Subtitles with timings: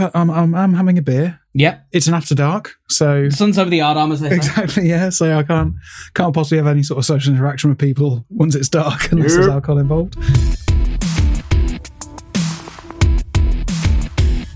[0.00, 1.40] I've, I'm, I'm I'm having a beer.
[1.54, 1.88] Yep.
[1.92, 4.36] It's an after dark, so the Sun's over the yard arm, as they say.
[4.36, 5.10] exactly yeah.
[5.10, 5.74] So I can't
[6.14, 9.48] can't possibly have any sort of social interaction with people once it's dark unless there's
[9.48, 10.16] alcohol involved.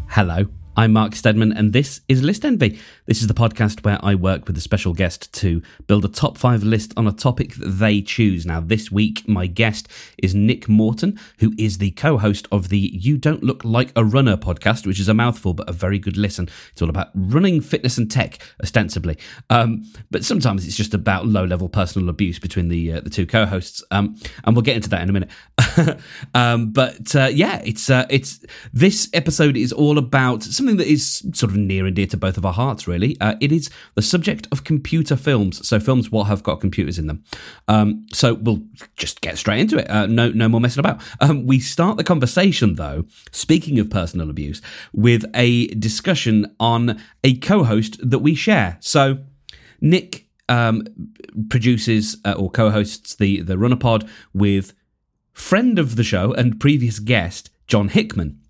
[0.09, 2.79] Hello, I'm Mark Stedman, and this is List Envy.
[3.05, 6.39] This is the podcast where I work with a special guest to build a top
[6.39, 8.47] five list on a topic that they choose.
[8.47, 12.79] Now, this week, my guest is Nick Moreton, who is the co host of the
[12.79, 16.17] You Don't Look Like a Runner podcast, which is a mouthful, but a very good
[16.17, 16.49] listen.
[16.71, 19.19] It's all about running, fitness, and tech, ostensibly.
[19.51, 23.27] Um, but sometimes it's just about low level personal abuse between the, uh, the two
[23.27, 23.85] co hosts.
[23.91, 25.31] Um, and we'll get into that in a minute.
[26.35, 28.41] um, but uh, yeah, it's, uh, it's
[28.73, 32.39] this episode is all about something that is sort of near and dear to both
[32.39, 33.19] of our hearts, really.
[33.21, 35.67] Uh, it is the subject of computer films.
[35.67, 37.25] So, films what have got computers in them.
[37.69, 38.63] Um, so, we'll
[38.97, 39.91] just get straight into it.
[39.91, 41.03] Uh, no, no more messing about.
[41.21, 44.63] Um, we start the conversation, though, speaking of personal abuse,
[44.93, 48.79] with a discussion on a co host that we share.
[48.81, 49.19] So,
[49.81, 50.85] Nick um,
[51.49, 54.75] produces uh, or co-hosts the the Runner Pod with
[55.33, 58.42] friend of the show and previous guest Jon Hickman.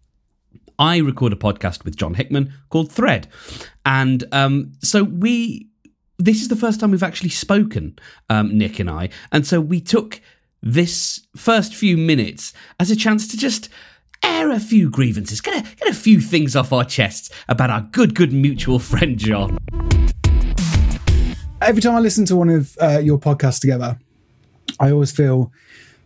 [0.79, 3.29] I record a podcast with Jon Hickman called Thread,
[3.85, 5.69] and um, so we.
[6.19, 7.99] This is the first time we've actually spoken,
[8.31, 10.21] um, Nick and I, and so we took
[10.63, 13.69] this first few minutes as a chance to just
[14.23, 17.81] air a few grievances, get a, get a few things off our chests about our
[17.81, 19.59] good, good mutual friend Jon.
[21.61, 23.99] Every time I listen to one of uh, your podcasts together,
[24.81, 25.53] I always feel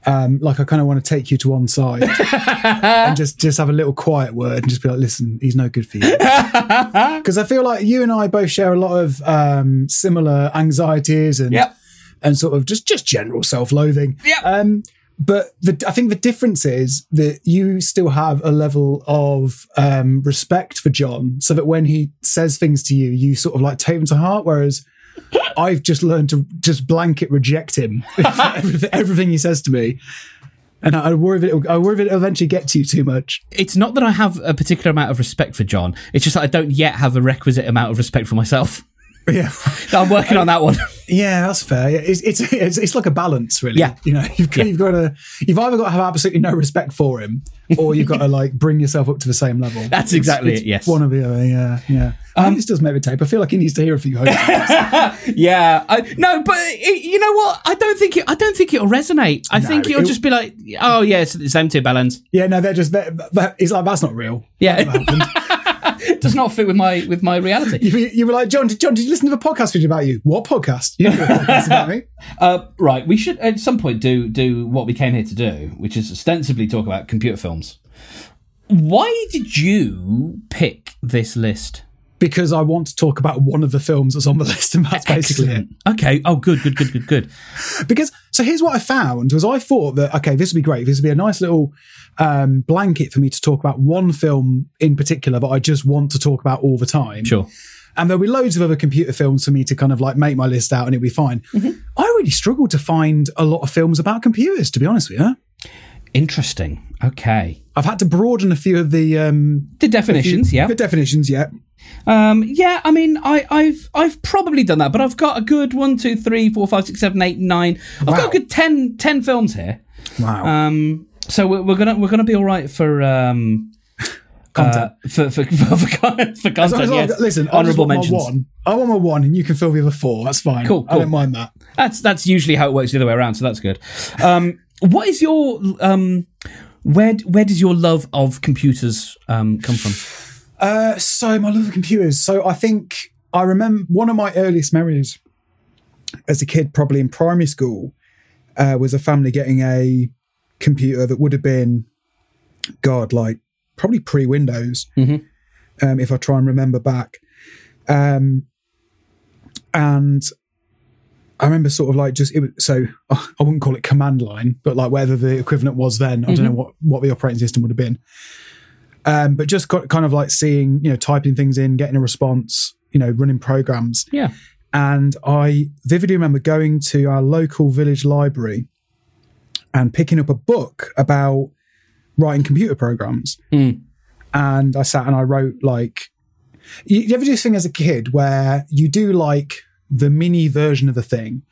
[0.06, 2.02] um, like I kind of want to take you to one side
[2.64, 5.68] and just just have a little quiet word and just be like, "Listen, he's no
[5.68, 9.20] good for you." Because I feel like you and I both share a lot of
[9.22, 11.76] um, similar anxieties and Yep.
[12.22, 14.18] and sort of just just general self-loathing.
[14.24, 14.38] Yep.
[14.44, 14.82] Um,
[15.18, 20.20] but the, I think the difference is that you still have a level of um,
[20.22, 23.78] respect for Jon, so that when he says things to you, you sort of like
[23.78, 24.44] take them to heart.
[24.44, 24.84] Whereas
[25.56, 29.98] I've just learned to just blanket reject him, everything, everything he says to me,
[30.82, 33.04] and I, I worry that it'll, I worry that it'll eventually get to you too
[33.04, 33.42] much.
[33.50, 35.94] it's not that I have a particular amount of respect for Jon.
[36.12, 38.82] It's just that I don't yet have a requisite amount of respect for myself.
[39.28, 39.50] Yeah,
[39.92, 40.76] I'm working on that one.
[41.08, 41.88] Yeah, that's fair.
[41.90, 43.78] It's, it's it's it's like a balance, really.
[43.80, 43.96] Yeah.
[44.04, 44.64] you know, you've got, Yeah.
[44.64, 47.42] you've got to you've either got to have absolutely no respect for him,
[47.78, 49.82] or you've got to like bring yourself up to the same level.
[49.88, 50.86] That's It's- exactly it's it, yes.
[50.86, 51.44] one of the other.
[51.44, 52.12] Yeah, yeah.
[52.38, 53.22] I think um, this does make the tape.
[53.22, 54.18] I feel like he needs to hear a few.
[54.18, 54.34] hosts.
[55.34, 57.62] yeah, I, no, but it, you know what?
[57.64, 58.24] I don't think it.
[58.28, 59.46] I don't think it'll resonate.
[59.50, 62.20] I No, think it'll it- just be like, oh yeah, it's the same two bellends.
[62.32, 62.92] yeah, no, they're just.
[62.92, 64.44] They're, that, it's like that's not real.
[64.58, 65.22] Yeah, That happened.
[65.22, 65.28] it
[66.20, 67.78] does not fit with my with my reality.
[67.80, 68.66] you, you were like, Jon.
[68.66, 70.20] Did, Jon, did you listen to the podcast video about you?
[70.24, 70.96] What podcast?
[70.98, 72.02] You didn't do a podcast about me.
[72.40, 75.72] Uh, right, we should at some point do do what we came here to do,
[75.78, 77.78] which is ostensibly talk about computer films.
[78.68, 81.82] Why did you pick this list?
[82.18, 84.86] Because I want to talk about one of the films that's on the list, and
[84.86, 85.68] that's basically it.
[85.86, 86.22] Okay.
[86.24, 87.30] Oh, good, good, good, good, good.
[87.86, 90.84] because so here's what I found was I thought that okay this would be great
[90.86, 91.72] this would be a nice little
[92.18, 96.10] um, blanket for me to talk about one film in particular that I just want
[96.12, 97.46] to talk about all the time Sure.
[97.96, 100.36] and there'll be loads of other computer films for me to kind of like make
[100.36, 101.70] my list out and it'll be fine Mm-hmm.
[101.96, 105.18] I really struggled to find a lot of films about computers to be honest with
[105.20, 105.36] you
[106.16, 106.82] Interesting.
[107.04, 107.62] Okay.
[107.76, 110.66] I've had to broaden a few of the um, The definitions, yeah.
[110.66, 111.46] the definitions yeah
[112.06, 115.74] Um, yeah, I mean, I, I've I've probably done that, but I've got a good
[115.74, 117.78] one, two, three, four, five, six, seven, eight, nine.
[118.00, 119.82] I've got a good 10, 10 films here.
[120.18, 123.72] wow Um, so we're, we're gonna we're gonna be all right for um
[124.54, 126.82] content uh, for for for, for, con- for As content.
[126.82, 127.20] as Yes.
[127.20, 128.24] listen I just honorable want my mentions.
[128.24, 130.86] one I want my one and you can fill the other four that's fine Cool,
[130.88, 131.00] I cool.
[131.00, 133.34] don't mind that That's that's usually how it works the other way around.
[133.34, 133.78] So that's good.
[134.22, 136.26] Um, what is your um
[136.82, 139.92] where where does your love of computers um come from?
[140.58, 142.18] Uh, so my love of computers.
[142.22, 145.18] So I think I remember one of my earliest memories
[146.28, 147.92] as a kid, probably in primary school,
[148.56, 150.08] uh, was a family getting a
[150.58, 151.84] computer that would have been,
[152.80, 153.38] God, like
[153.76, 155.24] probably pre Windows, Mhm.
[155.82, 157.18] um, if I try and remember back.
[157.88, 158.44] Um,
[159.74, 160.22] and
[161.38, 164.56] I remember sort of like just it was, so I wouldn't call it command line,
[164.62, 167.62] but like whether the equivalent was then, I don't know what what the operating system
[167.62, 167.98] would have been.
[169.04, 172.00] Um, but just got, kind of like seeing, you know, typing things in, getting a
[172.00, 174.04] response, you know, running programs.
[174.10, 174.30] Yeah.
[174.72, 178.66] And I vividly remember going to our local village library
[179.72, 181.50] and picking up a book about
[182.18, 183.38] writing computer programs.
[183.52, 183.82] Mm.
[184.34, 186.10] And I sat and I wrote like,
[186.84, 190.48] you, you ever do this thing as a kid where you do like the mini
[190.48, 191.42] version of the thing,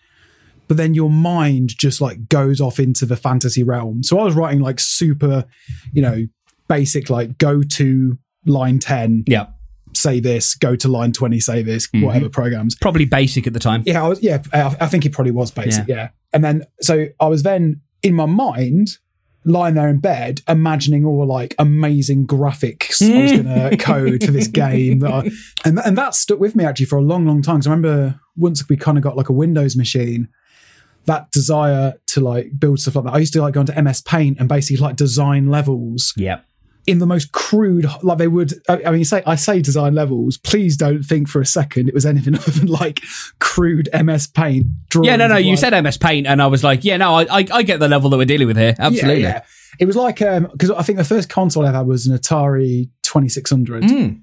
[0.68, 4.02] but then your mind just like goes off into the fantasy realm.
[4.02, 5.44] So I was writing like super,
[5.92, 6.26] you know,
[6.68, 9.46] basic like go to line 10, Yeah.
[9.94, 12.04] say this, go to line 20, say this, Mm-hmm.
[12.06, 12.74] whatever programs.
[12.80, 13.82] Probably basic at the time.
[13.86, 15.86] Yeah, I was, yeah, I, I think it probably was basic.
[15.86, 16.08] Yeah.
[16.32, 18.98] And then, so I was then in my mind,
[19.44, 24.30] lying there in bed, imagining all like amazing graphics I was going to code for
[24.30, 25.04] this game.
[25.04, 25.30] I-
[25.64, 27.56] and, and that stuck with me actually for a long, long time.
[27.56, 30.28] Because I remember once we kind of got like a Windows machine,
[31.06, 33.12] that desire to like build stuff like that.
[33.14, 36.40] I used to like go into MS Paint and basically like design levels Yeah.
[36.86, 38.52] In the most crude, like they would.
[38.68, 40.36] I, mean, you say I say design levels.
[40.36, 43.00] Please don't think for a second it was anything other than like
[43.38, 44.66] crude MS Paint.
[44.90, 45.36] Drawings Yeah, no, no.
[45.36, 47.80] You like- said MS Paint, and I was like, yeah, no, I, I, I get
[47.80, 48.74] the level that we're dealing with here.
[48.78, 49.22] Absolutely.
[49.22, 49.42] Yeah, yeah.
[49.78, 53.28] It was like because I think the first console I had was an Atari Twenty
[53.28, 54.20] Six Hundred, Mm.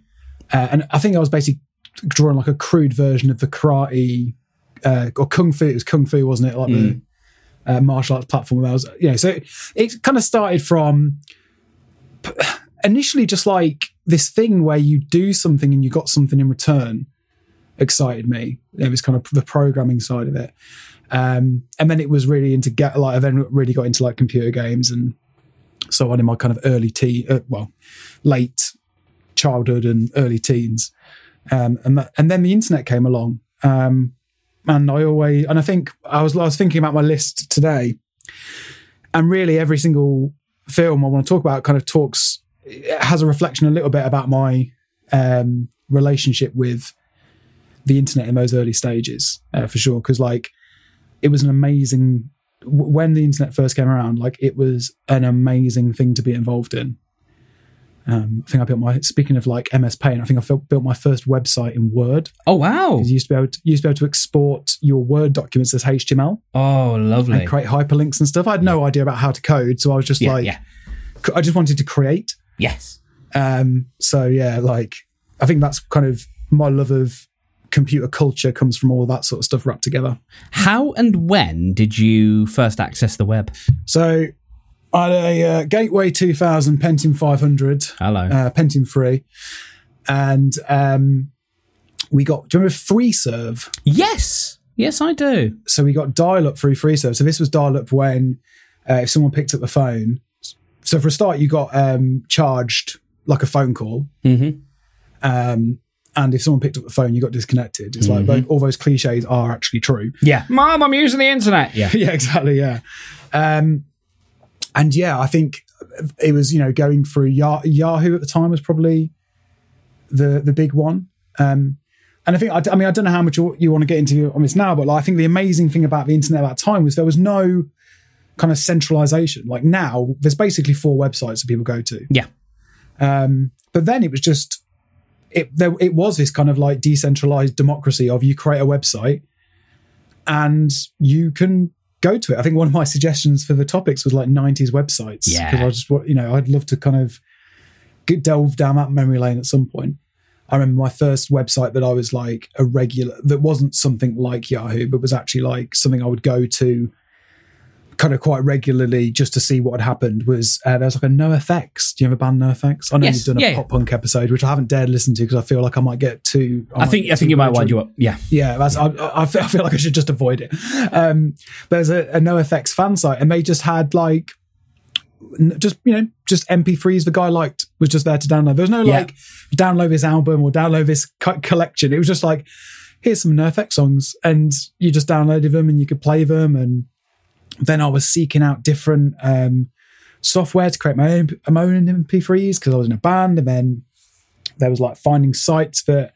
[0.53, 1.59] uh, and I think I was basically
[2.07, 4.33] drawing like a crude version of the karate
[4.85, 5.65] uh, or kung fu.
[5.67, 6.57] It was kung fu, wasn't it?
[6.57, 7.01] Like the
[7.65, 8.61] uh, martial arts platform.
[8.63, 11.19] That was, you know, so it, it kind of started from
[12.83, 17.05] initially just like this thing where you do something and you got something in return.
[17.77, 18.59] Excited me.
[18.77, 20.53] It was kind of the programming side of it.
[21.09, 24.17] Um, and then it was really into get like I then really got into like
[24.17, 25.13] computer games and
[25.89, 27.71] so on in my kind of early teen, uh, well,
[28.23, 28.71] late
[29.35, 30.91] childhood and early teens.
[31.51, 33.39] Um, and that, and then the internet came along.
[33.63, 34.13] Um,
[34.67, 37.95] and I always and I think I was I was thinking about my list today,
[39.13, 40.33] and really every single
[40.71, 43.89] film I want to talk about kind of talks it has a reflection a little
[43.89, 44.71] bit about my
[45.11, 46.93] um, relationship with
[47.85, 49.99] the internet in those early stages uh, for sure.
[49.99, 50.49] Because like
[51.21, 52.29] it was an amazing
[52.63, 56.75] when the internet first came around like it was an amazing thing to be involved
[56.75, 56.95] in
[58.07, 60.67] um, I think I built my speaking of like MS Paint I think I felt,
[60.69, 62.97] built my first website in Word Oh, wow.
[62.99, 65.73] you used to be able to, used to be able to export your Word documents
[65.73, 67.39] as HTML Oh, lovely.
[67.39, 68.47] and create hyperlinks and stuff.
[68.47, 70.59] I had no idea about how to code, so I was just Yeah, like, yeah.
[71.35, 72.35] I just wanted to create.
[72.57, 72.99] Yes.
[73.35, 74.95] Um, so yeah, like
[75.39, 77.27] I think that's kind of my love of
[77.69, 80.19] computer culture comes from all that sort of stuff wrapped together.
[80.51, 83.53] How and when did you first access the web?
[83.85, 84.25] So
[84.93, 88.19] I had a uh, Gateway 2000 Pentium 500, Hello.
[88.21, 89.23] uh, Pentium 3,
[90.07, 91.31] and um,
[92.11, 92.49] we got.
[92.49, 93.69] Do you remember FreeServe?
[93.85, 94.57] yes.
[94.77, 95.57] Yes, I do.
[95.67, 97.15] so we got dial up through FreeServe.
[97.15, 98.39] So this was dial up when
[98.89, 100.21] uh, if someone picked up the phone.
[100.83, 102.97] So for a start, you got um, charged
[103.27, 104.59] like a phone call, Mm-hmm.
[105.21, 105.79] um,
[106.15, 107.95] and if someone picked up the phone, you got disconnected.
[107.95, 110.11] It's like all those cliches are actually true.
[110.21, 110.45] Yeah.
[110.49, 111.75] Mom, I'm using the internet.
[111.75, 111.89] Yeah.
[111.93, 112.57] yeah, exactly.
[112.57, 112.79] Yeah,
[113.33, 113.85] um,
[114.75, 115.61] and yeah, I think
[116.19, 119.11] it was you know going through Yahoo at the time was probably
[120.09, 121.07] the the big one.
[121.39, 121.77] Um,
[122.25, 123.87] and I think I, I mean I don't know how much you, you want to
[123.87, 126.43] get into on this now, but like, I think the amazing thing about the internet
[126.43, 127.65] at that time was there was no
[128.37, 129.47] kind of centralization.
[129.47, 132.05] Like now, there's basically four websites that people go to.
[132.09, 132.27] Yeah.
[132.99, 134.63] Um, but then it was just
[135.31, 139.21] it there it was this kind of like decentralized democracy of you create a website
[140.27, 141.71] and you can
[142.01, 142.39] go to it.
[142.39, 145.27] I think one of my suggestions for the topics was like 90s websites.
[145.27, 145.51] Yeah.
[145.51, 147.19] Because I just you know, I'd love to kind of
[148.05, 149.95] get delve down that memory lane at some point.
[150.49, 154.51] I remember my first website that I was like a regular that wasn't something like
[154.51, 156.91] Yahoo, but was actually like something I would go to
[158.01, 161.03] kind of quite regularly just to see what had happened was uh, there was like
[161.03, 161.93] a NoFX.
[161.95, 162.91] Do you have a band NoFX?
[162.91, 163.17] I know Yes.
[163.17, 163.55] you've done a Yeah, yeah.
[163.57, 165.99] pop punk episode, which I haven't dared listen to because I feel like I might
[165.99, 166.65] get too.
[166.75, 167.91] I think I think you might wind you up.
[167.97, 168.17] Yeah.
[168.29, 170.51] Yeah, that's, I, I, feel, I feel like I should just avoid it.
[170.91, 171.35] Um,
[171.69, 174.31] there's a, a NoFX fan site, and they just had like
[175.57, 177.05] just you know just MP3s.
[177.05, 178.55] The guy liked was just there to download.
[178.55, 178.99] There was no Yeah.
[178.99, 179.15] like
[179.55, 181.93] download this album or download this co- collection.
[181.93, 182.45] It was just like
[183.01, 186.55] here's some NoFX songs, and you just downloaded them and you could play them.
[186.55, 186.85] And
[187.61, 189.69] then I was seeking out different um,
[190.21, 193.47] software to create my own my own MP3s because I was in a band, and
[193.47, 193.83] then
[194.57, 196.13] there was like finding sites that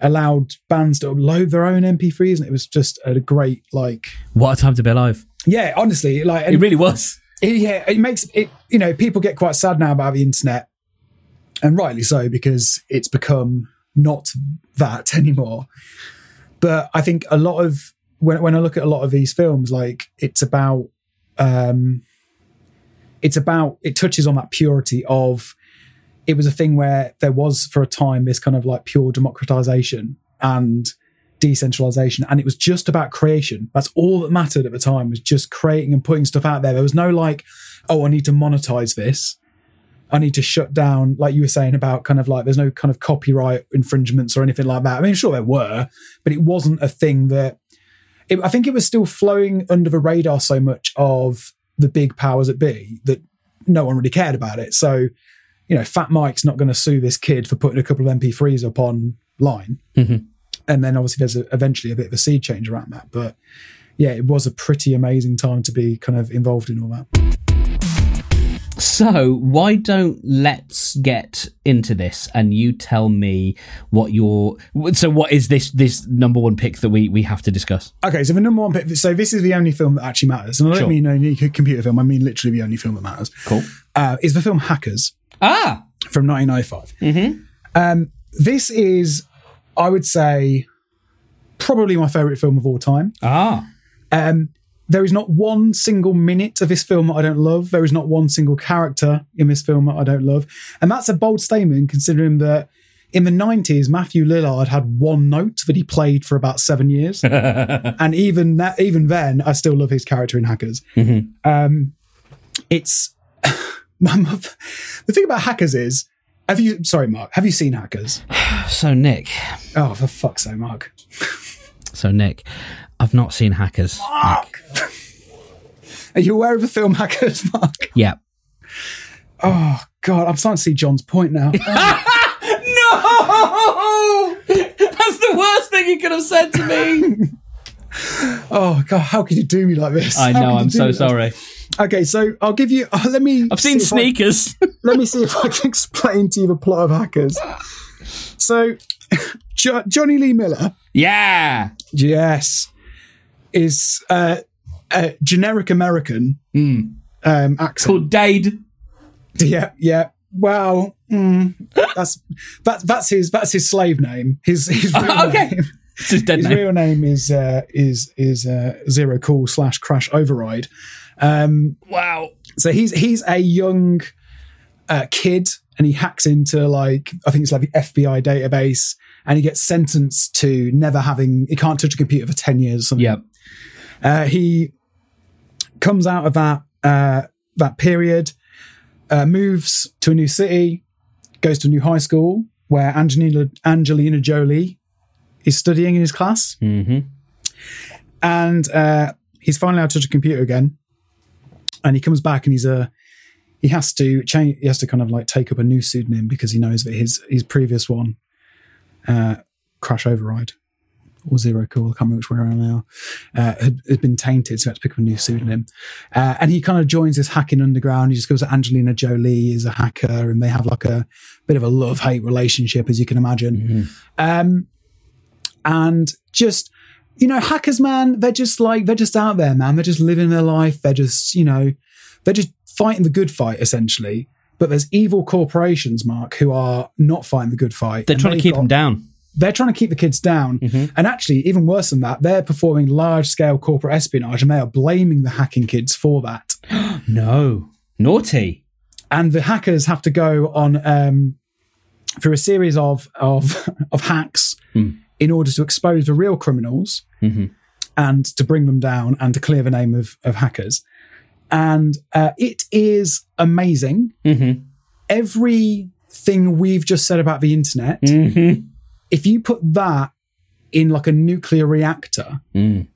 [0.00, 4.58] allowed bands to upload their own MP3s, and it was just a great like What
[4.58, 5.26] a time to be alive.
[5.46, 7.20] yeah, honestly, like It really was.
[7.40, 8.48] it, yeah, it makes it.
[8.68, 10.68] You know, people get quite sad now about the internet,
[11.62, 14.28] and rightly so because it's become not
[14.78, 15.66] that anymore.
[16.60, 17.92] But I think a lot of
[18.22, 20.88] when when I look at a lot of these films, like it's about,
[21.38, 22.02] um,
[23.20, 25.56] it's about it touches on that purity of.
[26.24, 29.10] It was a thing where there was for a time this kind of like pure
[29.10, 30.86] democratization and
[31.40, 33.68] decentralization and it was just about creation.
[33.74, 36.72] That's all that mattered at the time was just creating and putting stuff out there.
[36.72, 37.44] There was no like
[37.88, 39.36] oh i need to monetize this.
[40.12, 42.70] I need to shut down like you were saying about kind of like there's no
[42.70, 44.98] kind of copyright infringements or anything like that.
[44.98, 45.88] I mean sure there were
[46.22, 47.58] but it wasn't a thing that
[48.28, 52.16] it, i think it was still flowing under the radar so much of the big
[52.16, 53.22] powers that be that
[53.66, 55.08] no one really cared about it so
[55.68, 58.18] you know, Fat Mike's not going to sue this kid for putting a couple of
[58.18, 59.78] MP3s up online.
[59.96, 60.26] Mhm.
[60.68, 63.08] And then obviously there's a, eventually a bit of a sea change around that.
[63.10, 63.36] But
[63.96, 67.51] yeah, it was a pretty amazing time to be kind of involved in all that.
[68.82, 73.56] So why don't let's get into this and you tell me
[73.90, 74.56] what your
[74.92, 77.92] so what is this this number one pick that we we have to discuss?
[78.04, 78.90] Okay, so the number one pick.
[78.96, 80.88] So this is the only film that actually matters, and I don't Sure.
[80.88, 82.00] mean only computer film.
[82.00, 83.30] I mean literally the only film that matters.
[83.44, 83.62] Cool.
[83.94, 85.84] Uh, is the film Hackers Ah.
[86.10, 86.92] from 1995.
[87.74, 89.24] Um, this is,
[89.76, 90.66] I would say,
[91.58, 93.12] probably my favorite film of all time.
[93.22, 93.66] Ah.
[94.10, 94.48] Um,
[94.92, 97.70] there is not one single minute of this film that I don't love.
[97.70, 100.46] There is not one single character in this film that I don't love.
[100.80, 102.68] And that's a bold statement considering that
[103.12, 107.22] in the 90s, Matthew Lillard had one note that he played for about seven years.
[107.24, 110.82] and even that, even then, I still love his character in Hackers.
[111.44, 111.94] Um,
[112.70, 113.14] it's
[114.00, 114.48] my mother,
[115.06, 116.06] the thing about Hackers is,
[116.48, 118.22] have you, sorry, Mark, have you seen Hackers?
[118.68, 119.28] So Nick.
[119.74, 120.92] Oh, for fuck's sake, Mark.
[121.92, 122.46] So Nick,
[123.02, 123.98] I've not seen Hackers.
[124.14, 124.46] Are
[126.20, 127.74] you aware of the film Hackers, Mark?
[127.96, 128.14] Yeah.
[129.42, 131.50] Oh, God, I'm starting to see Jon's point now.
[132.42, 134.36] No!
[134.46, 137.14] That's the worst thing you could have said to me.
[138.50, 140.18] Oh God, how could you do me like this?
[140.18, 141.32] I How know, I'm so sorry.
[141.78, 142.86] Okay, so I'll give you.
[142.90, 143.46] Uh, let me.
[143.52, 144.56] I've seen see if I- sneakers.
[144.82, 147.36] let me see if I can explain to you the plot of Hackers.
[148.38, 148.76] So,
[149.54, 151.70] jo- Jonny Lee Miller, yeah.
[151.92, 152.71] yes,
[153.52, 154.36] is uh,
[154.90, 157.78] a generic American um, accent.
[157.86, 158.58] Called Dade.
[159.36, 160.10] Yeah, yeah.
[160.34, 161.54] Well, mm,
[161.94, 162.20] that's
[162.64, 164.38] that, that's his that's his slave name.
[164.44, 165.48] His his real Okay.
[165.50, 165.64] name.
[165.98, 170.68] His His real name is uh, is is uh, Zero Cool slash Crash Override.
[171.20, 172.30] Um, Wow.
[172.58, 174.00] so he's he's a young
[174.88, 179.36] uh, kid, and he hacks into like I think it's like the FBI database, and
[179.36, 182.80] he gets sentenced to never having he can't touch a computer for ten years.
[182.84, 183.04] Or something.
[183.04, 183.20] Yep.
[184.02, 184.72] Uh, he
[185.80, 187.22] comes out of that uh,
[187.56, 188.32] that period,
[189.10, 190.84] uh, moves to a new city,
[191.40, 194.78] goes to a new high school where Angelina Angelina Jolie
[195.44, 197.00] is studying in his class, Mm-hmm.
[198.22, 200.76] and uh, he's finally able to touch a computer again.
[201.84, 202.90] And he comes back and he's a
[203.60, 204.58] he has to change.
[204.60, 206.94] He has to kind of like take up a new pseudonym because he knows that
[206.94, 208.16] his his previous one,
[209.06, 209.36] uh,
[209.80, 210.52] Crash Override
[211.26, 212.84] or Zero Cool, I can't remember which way around now,
[213.34, 215.66] uh, had, had been tainted, so he had to pick up a new pseudonym.
[216.14, 218.10] Uh, and he kind of joins this hacking underground.
[218.10, 221.06] He just goes to Angelina Jolie is a hacker, and they have like a
[221.46, 223.88] bit of a love hate relationship, as you can imagine.
[224.18, 224.66] Um,
[225.64, 226.70] and just
[227.16, 229.76] you know, hackers, man, they're just like they're just out there, man.
[229.76, 230.82] They're just living their life.
[230.82, 231.72] They're just you know,
[232.24, 234.28] they're just fighting the good fight essentially.
[234.58, 238.06] But there's evil corporations, Mark, who are not fighting the good fight.
[238.06, 239.08] They're trying to keep got- him down.
[239.34, 240.58] They're trying to keep the kids down.
[240.96, 244.66] And actually, even worse than that, they're performing large scale corporate espionage and they are
[244.66, 246.54] blaming the hacking kids for that.
[247.08, 247.70] No.
[247.98, 248.64] Naughty.
[249.10, 251.36] And the hackers have to go on um,
[252.20, 254.56] through a series of, of, of hacks
[255.18, 257.02] in order to expose the real criminals
[257.96, 260.82] and to bring them down and to clear the name of, of hackers.
[261.50, 264.12] And uh, it is amazing.
[264.24, 264.62] Mm-hmm.
[265.08, 268.68] Everything we've just said about the internet, Mm-hmm.
[269.12, 270.10] If you put that
[270.72, 272.88] in like a nuclear reactor Mm.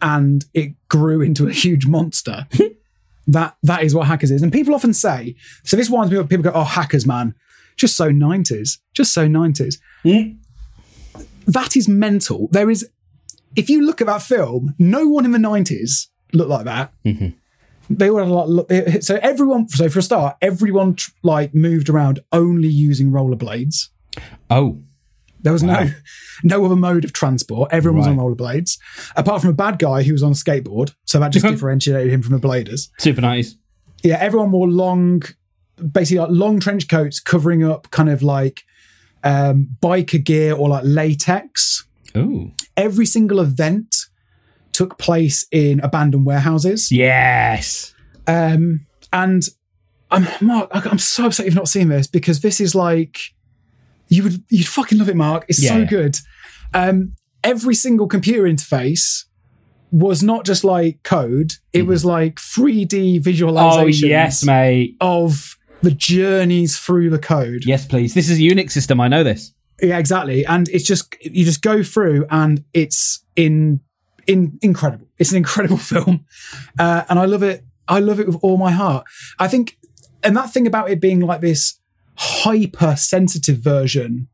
[0.00, 2.46] and it grew into a huge monster,
[3.26, 4.42] that that is what hackers is.
[4.42, 6.28] And people often say, so this winds me up.
[6.28, 7.34] People go, "Oh, hackers, man,
[7.76, 9.80] just so nineties, just so nineties.
[11.46, 12.48] That is mental.
[12.52, 12.88] There is,
[13.56, 16.92] if you look at that film, no one in the nineties looked like that.
[17.90, 19.02] They all had a lot.
[19.02, 19.68] So everyone.
[19.68, 23.88] So for a start, everyone tr- like moved around only using rollerblades.
[24.50, 24.78] Oh.
[25.44, 25.90] There was no
[26.42, 27.70] no other mode of transport.
[27.72, 28.78] Everyone was on rollerblades,
[29.14, 30.94] apart from a bad guy who was on a skateboard.
[31.04, 32.88] So that just differentiated him from the bladers.
[32.98, 33.54] Super nice.
[34.02, 35.22] Yeah, everyone wore long,
[35.92, 38.64] basically like long trench coats covering up kind of like
[39.22, 41.86] um, biker gear or like latex.
[42.14, 42.50] Oh.
[42.76, 43.94] Every single event
[44.72, 46.90] took place in abandoned warehouses.
[46.90, 47.94] Yes.
[48.26, 49.42] Um, and
[50.10, 53.18] I'm Mark, I'm so upset you've not seen this because this is like
[54.08, 55.44] you would you'd fucking love it, Mark.
[55.48, 55.84] It's so Yeah.
[55.84, 56.16] good.
[56.72, 59.24] Um, every single computer interface
[59.90, 64.08] was not just like code; it was like 3D visualization.
[64.08, 64.96] Oh, yes, mate.
[65.00, 67.64] of the journeys through the code.
[67.66, 68.14] Yes, please.
[68.14, 69.00] This is a Unix system.
[69.00, 69.52] I know this.
[69.82, 70.46] Yeah, exactly.
[70.46, 73.80] And it's just you just go through, and it's in
[74.26, 75.06] in incredible.
[75.18, 76.24] It's an incredible film,
[76.78, 77.64] uh, and I love it.
[77.86, 79.04] I love it with all my heart.
[79.38, 79.76] I think,
[80.22, 81.78] and that thing about it being like this
[82.16, 84.28] hypersensitive version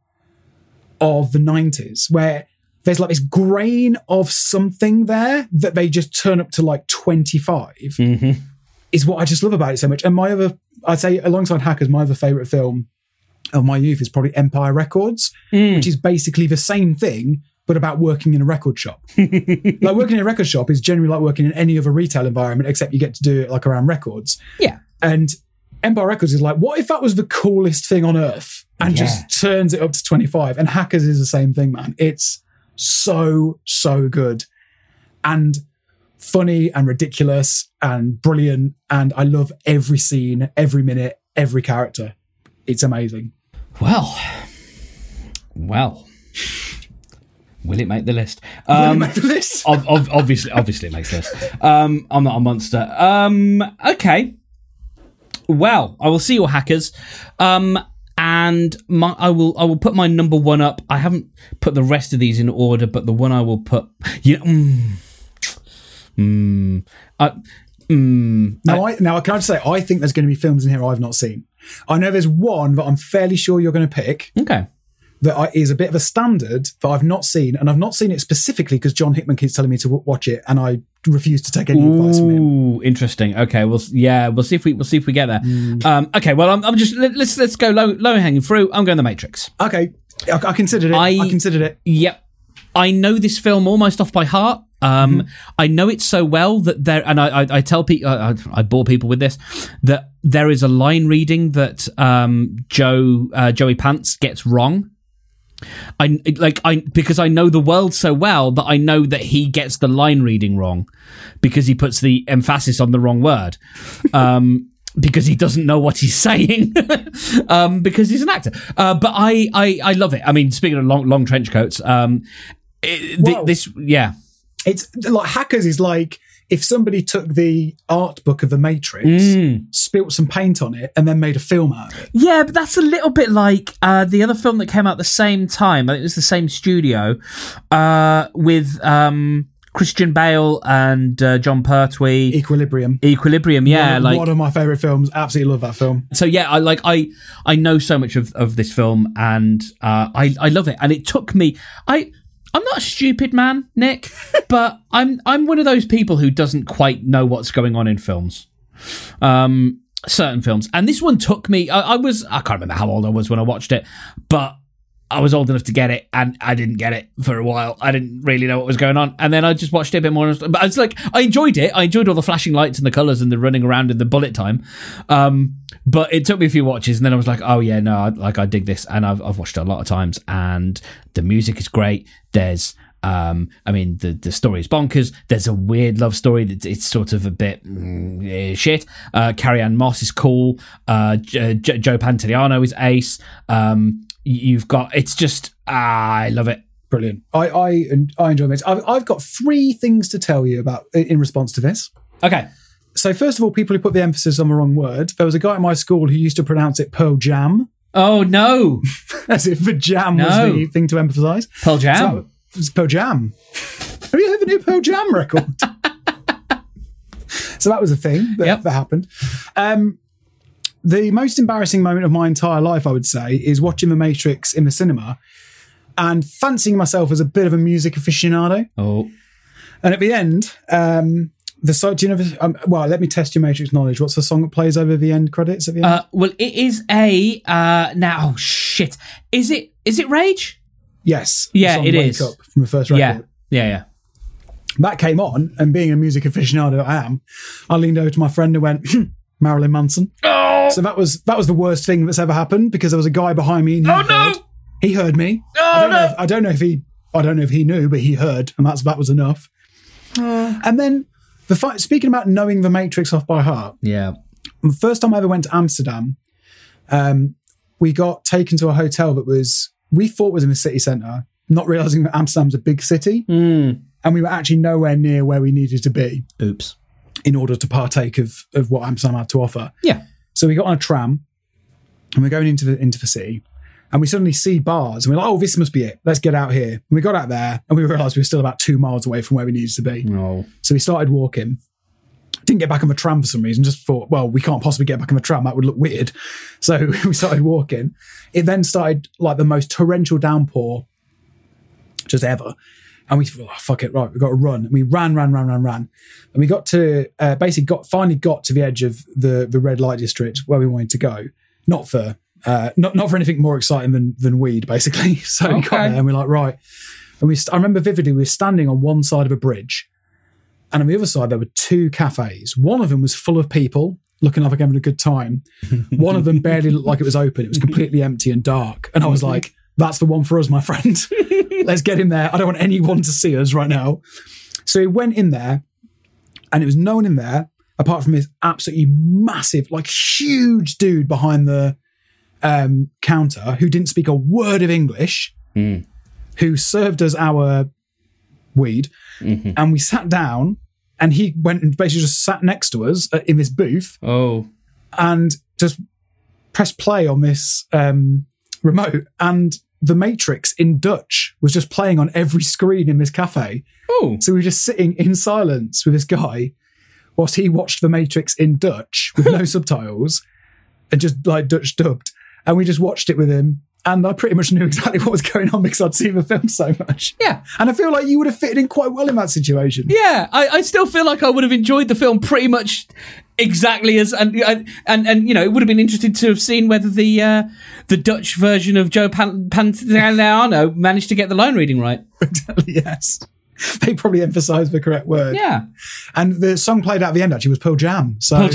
[1.01, 2.47] of the 90s where
[2.85, 7.75] there's like this grain of something there that they just turn up to like 25
[7.99, 8.33] Mm-hmm.
[8.93, 10.03] is what I just love about it so much.
[10.05, 12.89] And my other, I'd say alongside Hackers, my other favorite film
[13.53, 17.99] of my youth is probably Empire Records, which is basically the same thing, but about
[17.99, 19.01] working in a record shop.
[19.19, 22.69] like working in a record shop is generally like working in any other retail environment,
[22.69, 24.39] except you get to do it like around records.
[24.59, 24.79] Yeah.
[25.03, 25.31] And
[25.83, 28.65] Empire Records is like, what if that was the coolest thing on earth?
[28.79, 29.05] And Yeah.
[29.07, 30.59] just turns it up to 25.
[30.59, 31.95] And Hackers is the same thing, man.
[31.99, 32.43] It's
[32.77, 34.45] so, so good.
[35.25, 35.57] And
[36.19, 38.75] funny and ridiculous and brilliant.
[38.91, 42.15] And I love every scene, every minute, every character.
[42.67, 43.33] It's amazing.
[43.81, 44.19] Well,
[45.55, 46.07] well,
[47.65, 48.41] will it make the list?
[48.69, 49.67] Will it Um, make the list?
[49.67, 51.29] ob- ob- obviously, obviously, it makes this.
[51.61, 52.95] Um, I'm not a monster.
[52.99, 54.35] Um, okay.
[55.52, 56.92] Well, I will see your hackers.
[57.38, 57.78] Um,
[58.19, 60.83] and my, I will, I will put my number one up.
[60.90, 61.28] I haven't
[61.61, 63.88] put the rest of these in order, but the one I will put,
[64.23, 64.90] you know, mm,
[66.19, 66.87] mm,
[67.19, 67.30] I,
[67.88, 70.66] mm, Now, I, now, can I just say, I think there's going to be films
[70.66, 71.45] in here I've not seen.
[71.88, 74.66] I know there's one that I'm fairly sure you're going to pick okay.
[75.23, 77.95] that I, is a bit of a standard that I've not seen, and I've not
[77.95, 80.83] seen it specifically because Jon Hickman keeps telling me to w- watch it, and I
[81.07, 82.42] refuse to take any advice from him.
[82.42, 83.37] Ooh, interesting.
[83.37, 85.40] Okay, well, yeah, we'll see if we we'll see if we get there.
[85.40, 85.85] Mm.
[85.85, 88.71] Um, okay, well, I'm, I'm just let, let's let's go low low hanging fruit.
[88.73, 89.50] I'm going the Matrix.
[89.61, 89.92] Okay,
[90.30, 90.95] I, I considered it.
[90.95, 91.80] I, I- considered it.
[91.85, 92.23] Yep,
[92.75, 94.62] I know this film almost off by heart.
[94.83, 95.26] Um,
[95.59, 98.62] I know it so well that there, and I, I, I tell people, I, I
[98.62, 99.37] bore people with this,
[99.83, 104.90] that there is a line reading that um, Joe uh, Joey Pants gets wrong.
[105.99, 109.47] I like I because I know the world so well that I know that he
[109.47, 110.88] gets the line reading wrong
[111.40, 113.57] because he puts the emphasis on the wrong word.
[114.12, 116.75] Um, because he doesn't know what he's saying,
[117.49, 118.50] um, because he's an actor.
[118.76, 120.23] Uh, but I, I, I love it.
[120.26, 122.25] I mean, speaking of long, long trench coats, um,
[122.83, 123.45] it, Whoa.
[123.45, 124.14] this, yeah,
[124.67, 126.19] It's like Hackers is like
[126.50, 129.67] if somebody took the art book of The Matrix, Mm.
[129.75, 132.10] spilt some paint on it, and then made a film out of it.
[132.13, 132.43] yeah.
[132.45, 135.47] But that's a little bit like uh, the other film that came out the same
[135.47, 135.89] time.
[135.89, 137.17] I think it was the same studio
[137.71, 142.32] uh, with um, Christian Bale and uh, John Pertwee.
[142.34, 142.99] Equilibrium.
[143.04, 145.10] Equilibrium, yeah, one, like one of my favorite films.
[145.15, 146.08] Absolutely love that film.
[146.13, 147.08] so yeah i like i
[147.47, 150.91] i know so much of, of this film and uh i i love it and
[150.93, 152.10] it took me i
[152.54, 154.08] i'm not a stupid man nick
[154.49, 157.99] but i'm i'm one of those people who doesn't quite know what's going on in
[157.99, 158.47] films.
[159.21, 160.67] Um certain films.
[160.73, 163.28] And this one took me I, I was i can't remember how old i was
[163.28, 163.86] when i watched it
[164.28, 164.56] but
[165.11, 167.77] I was old enough to get it, and I didn't get it for a while.
[167.81, 170.01] I didn't really know what was going on, and then I just watched it a
[170.01, 170.33] bit more.
[170.35, 171.73] But I was like, I enjoyed it.
[171.75, 174.05] I enjoyed all the flashing lights and the colors and the running around and the
[174.05, 174.65] bullet time.
[175.09, 177.81] Um, but it took me a few watches, and then I was like, oh yeah,
[177.81, 180.19] no, I, like I dig this, and I've I've watched it a lot of times,
[180.29, 180.81] and
[181.15, 182.09] the music is great.
[182.33, 185.13] There's um, I mean, the the story is bonkers.
[185.29, 188.87] There's a weird love story that it's sort of a bit mm, eh, shit.
[189.15, 190.59] Uh, Carrie Ann Moss is cool.
[190.87, 193.19] Uh, J- J- Joe Pantoliano is ace.
[193.49, 196.63] Um, you've got it's just ah, I love it.
[196.91, 197.23] Brilliant.
[197.33, 197.87] I I
[198.19, 198.63] I enjoy this.
[198.65, 201.91] I've, I've got three things to tell you about in response to this.
[202.23, 202.49] Okay,
[202.95, 205.11] So first of all, people who put the emphasis on the wrong word.
[205.17, 208.23] There was a guy at my school who used to pronounce it Pearl Jam, Oh
[208.25, 208.83] no,
[209.28, 210.26] as if the jam No.
[210.26, 211.47] was the thing to emphasise.
[211.63, 211.97] Pearl Jam.
[211.97, 212.26] So,
[212.59, 213.33] it's Pearl Jam.
[213.54, 215.47] Have you heard the new Pearl Jam record?
[217.59, 218.63] so that was a thing that, Yep.
[218.63, 219.06] that happened.
[219.56, 219.99] Um,
[220.82, 224.52] the most embarrassing moment of my entire life, I would say, is watching The Matrix
[224.54, 225.19] in the cinema
[225.99, 228.69] and fancying myself as a bit of a music aficionado.
[228.78, 229.10] oh,
[229.82, 231.30] And at the end, um,
[231.62, 232.25] the song, do you know?
[232.40, 234.00] Um, well, let me test your Matrix knowledge.
[234.00, 235.86] What's the song that plays over the end credits at the end?
[235.86, 238.30] uh, well, it is a uh now.
[238.32, 238.97] Oh shit,
[239.30, 240.58] is it is it Rage?
[241.02, 241.50] yes.
[241.52, 242.21] yeah, it Wake is.
[242.23, 243.26] Up from the first record.
[243.50, 243.84] Yeah, yeah, yeah.
[244.78, 247.21] that came on, and being a music aficionado that I am,
[247.69, 249.02] I leaned over to my friend and went, "Hmm,
[249.41, 250.11] Marilyn Manson.
[250.23, 253.07] Oh, So that was that was the worst thing that's ever happened because there was
[253.07, 253.79] a guy behind me.
[253.79, 254.33] And he oh heard, no,
[254.83, 255.43] He heard me.
[255.57, 255.97] I oh don't know.
[255.99, 256.05] no.
[256.13, 256.83] If, I don't know if he.
[257.13, 259.49] I don't know if he knew, but he heard, and that's that was enough.
[260.17, 261.07] And then
[261.49, 263.76] the fi- speaking about knowing the Matrix off by heart.
[263.83, 264.13] Yeah.
[264.63, 266.17] The first time I ever went to Amsterdam,
[266.91, 267.35] um,
[267.79, 271.26] we got taken to a hotel that was we thought was in the city centre,
[271.49, 273.83] not realizing that Amsterdam's a big city, Mm.
[274.05, 276.76] and we were actually nowhere near where we needed to be Oops.
[277.25, 279.73] In order to partake of of what Amsterdam had to offer.
[279.83, 280.02] Yeah.
[280.35, 281.25] So we got on a tram,
[282.15, 283.43] and we're going into the into the city,
[283.93, 286.00] and we suddenly see bars, and we're like, "Oh, this must be it.
[286.04, 288.41] Let's get out here." And we got out there, and we realised we were still
[288.41, 290.04] about two miles away from where we needed to be.
[290.04, 290.47] No.
[290.63, 291.59] So we started walking.
[292.47, 293.63] Didn't get back on the tram for some reason.
[293.63, 295.45] Just thought, well, we can't possibly get back on the tram.
[295.45, 296.11] That would look weird.
[296.61, 297.95] So we started walking.
[298.33, 300.87] It then started like the most torrential downpour
[302.06, 302.54] just ever.
[303.11, 304.65] And we thought, oh, fuck it, right, we've got to run.
[304.67, 305.89] And we ran, ran, ran, ran, ran.
[306.33, 309.59] And we got to uh, basically got finally got to the edge of the the
[309.59, 311.25] red light district where we wanted to go.
[311.67, 315.17] Not for uh, not not for anything more exciting than than weed, basically.
[315.25, 316.57] So we got there and we're like, right.
[317.21, 319.91] And we st- I remember vividly we were standing on one side of a bridge,
[320.73, 322.57] and on the other side there were two cafes.
[322.57, 325.43] One of them was full of people looking like they're having a good time.
[325.93, 327.47] One of them barely looked like it was open.
[327.47, 328.91] It was completely empty and dark.
[328.95, 330.97] And I was like, that's the one for us, my friend.
[331.64, 332.30] Let's get in there.
[332.32, 334.00] I don't want anyone to see us right now.
[334.64, 335.64] So he went in there,
[336.52, 341.08] and it was no one in there apart from this absolutely massive, like huge dude
[341.08, 341.76] behind the
[342.43, 345.84] um, counter who didn't speak a word of English, Mm.
[346.38, 347.69] who served us our
[348.54, 348.88] weed.
[349.21, 349.54] Mhm.
[349.56, 350.58] And we sat down,
[350.99, 354.47] and he went and basically just sat next to us uh, in this booth Oh.
[354.99, 355.80] and just
[356.52, 358.26] pressed play on this um,
[358.62, 359.04] remote.
[359.19, 363.64] And The Matrix in Dutch was just playing on every screen in this cafe.
[363.88, 364.19] Oh.
[364.21, 366.52] So we were just sitting in silence with this guy
[367.16, 370.23] whilst he watched The Matrix in Dutch with no subtitles
[370.93, 372.12] and just like Dutch dubbed.
[372.47, 373.62] And we just watched it with him.
[373.86, 376.49] And I pretty much knew exactly what was going on because I'd seen the film
[376.49, 377.14] so much.
[377.19, 377.43] Yeah.
[377.58, 379.84] And I feel like you would have fitted in quite well in that situation.
[379.88, 382.86] Yeah, I, I still feel like I would have enjoyed the film pretty much
[383.41, 384.43] exactly as and
[384.87, 387.43] and and you know it would have been interesting to have seen whether the uh,
[387.89, 392.00] the Dutch version of Joe Pan- Pantoliano managed to get the line reading right.
[392.67, 393.21] yes.
[393.81, 395.37] They probably emphasised the correct word.
[395.37, 395.67] Yeah,
[396.15, 398.17] And the song played at the end actually was Pearl Jam.
[398.19, 398.39] So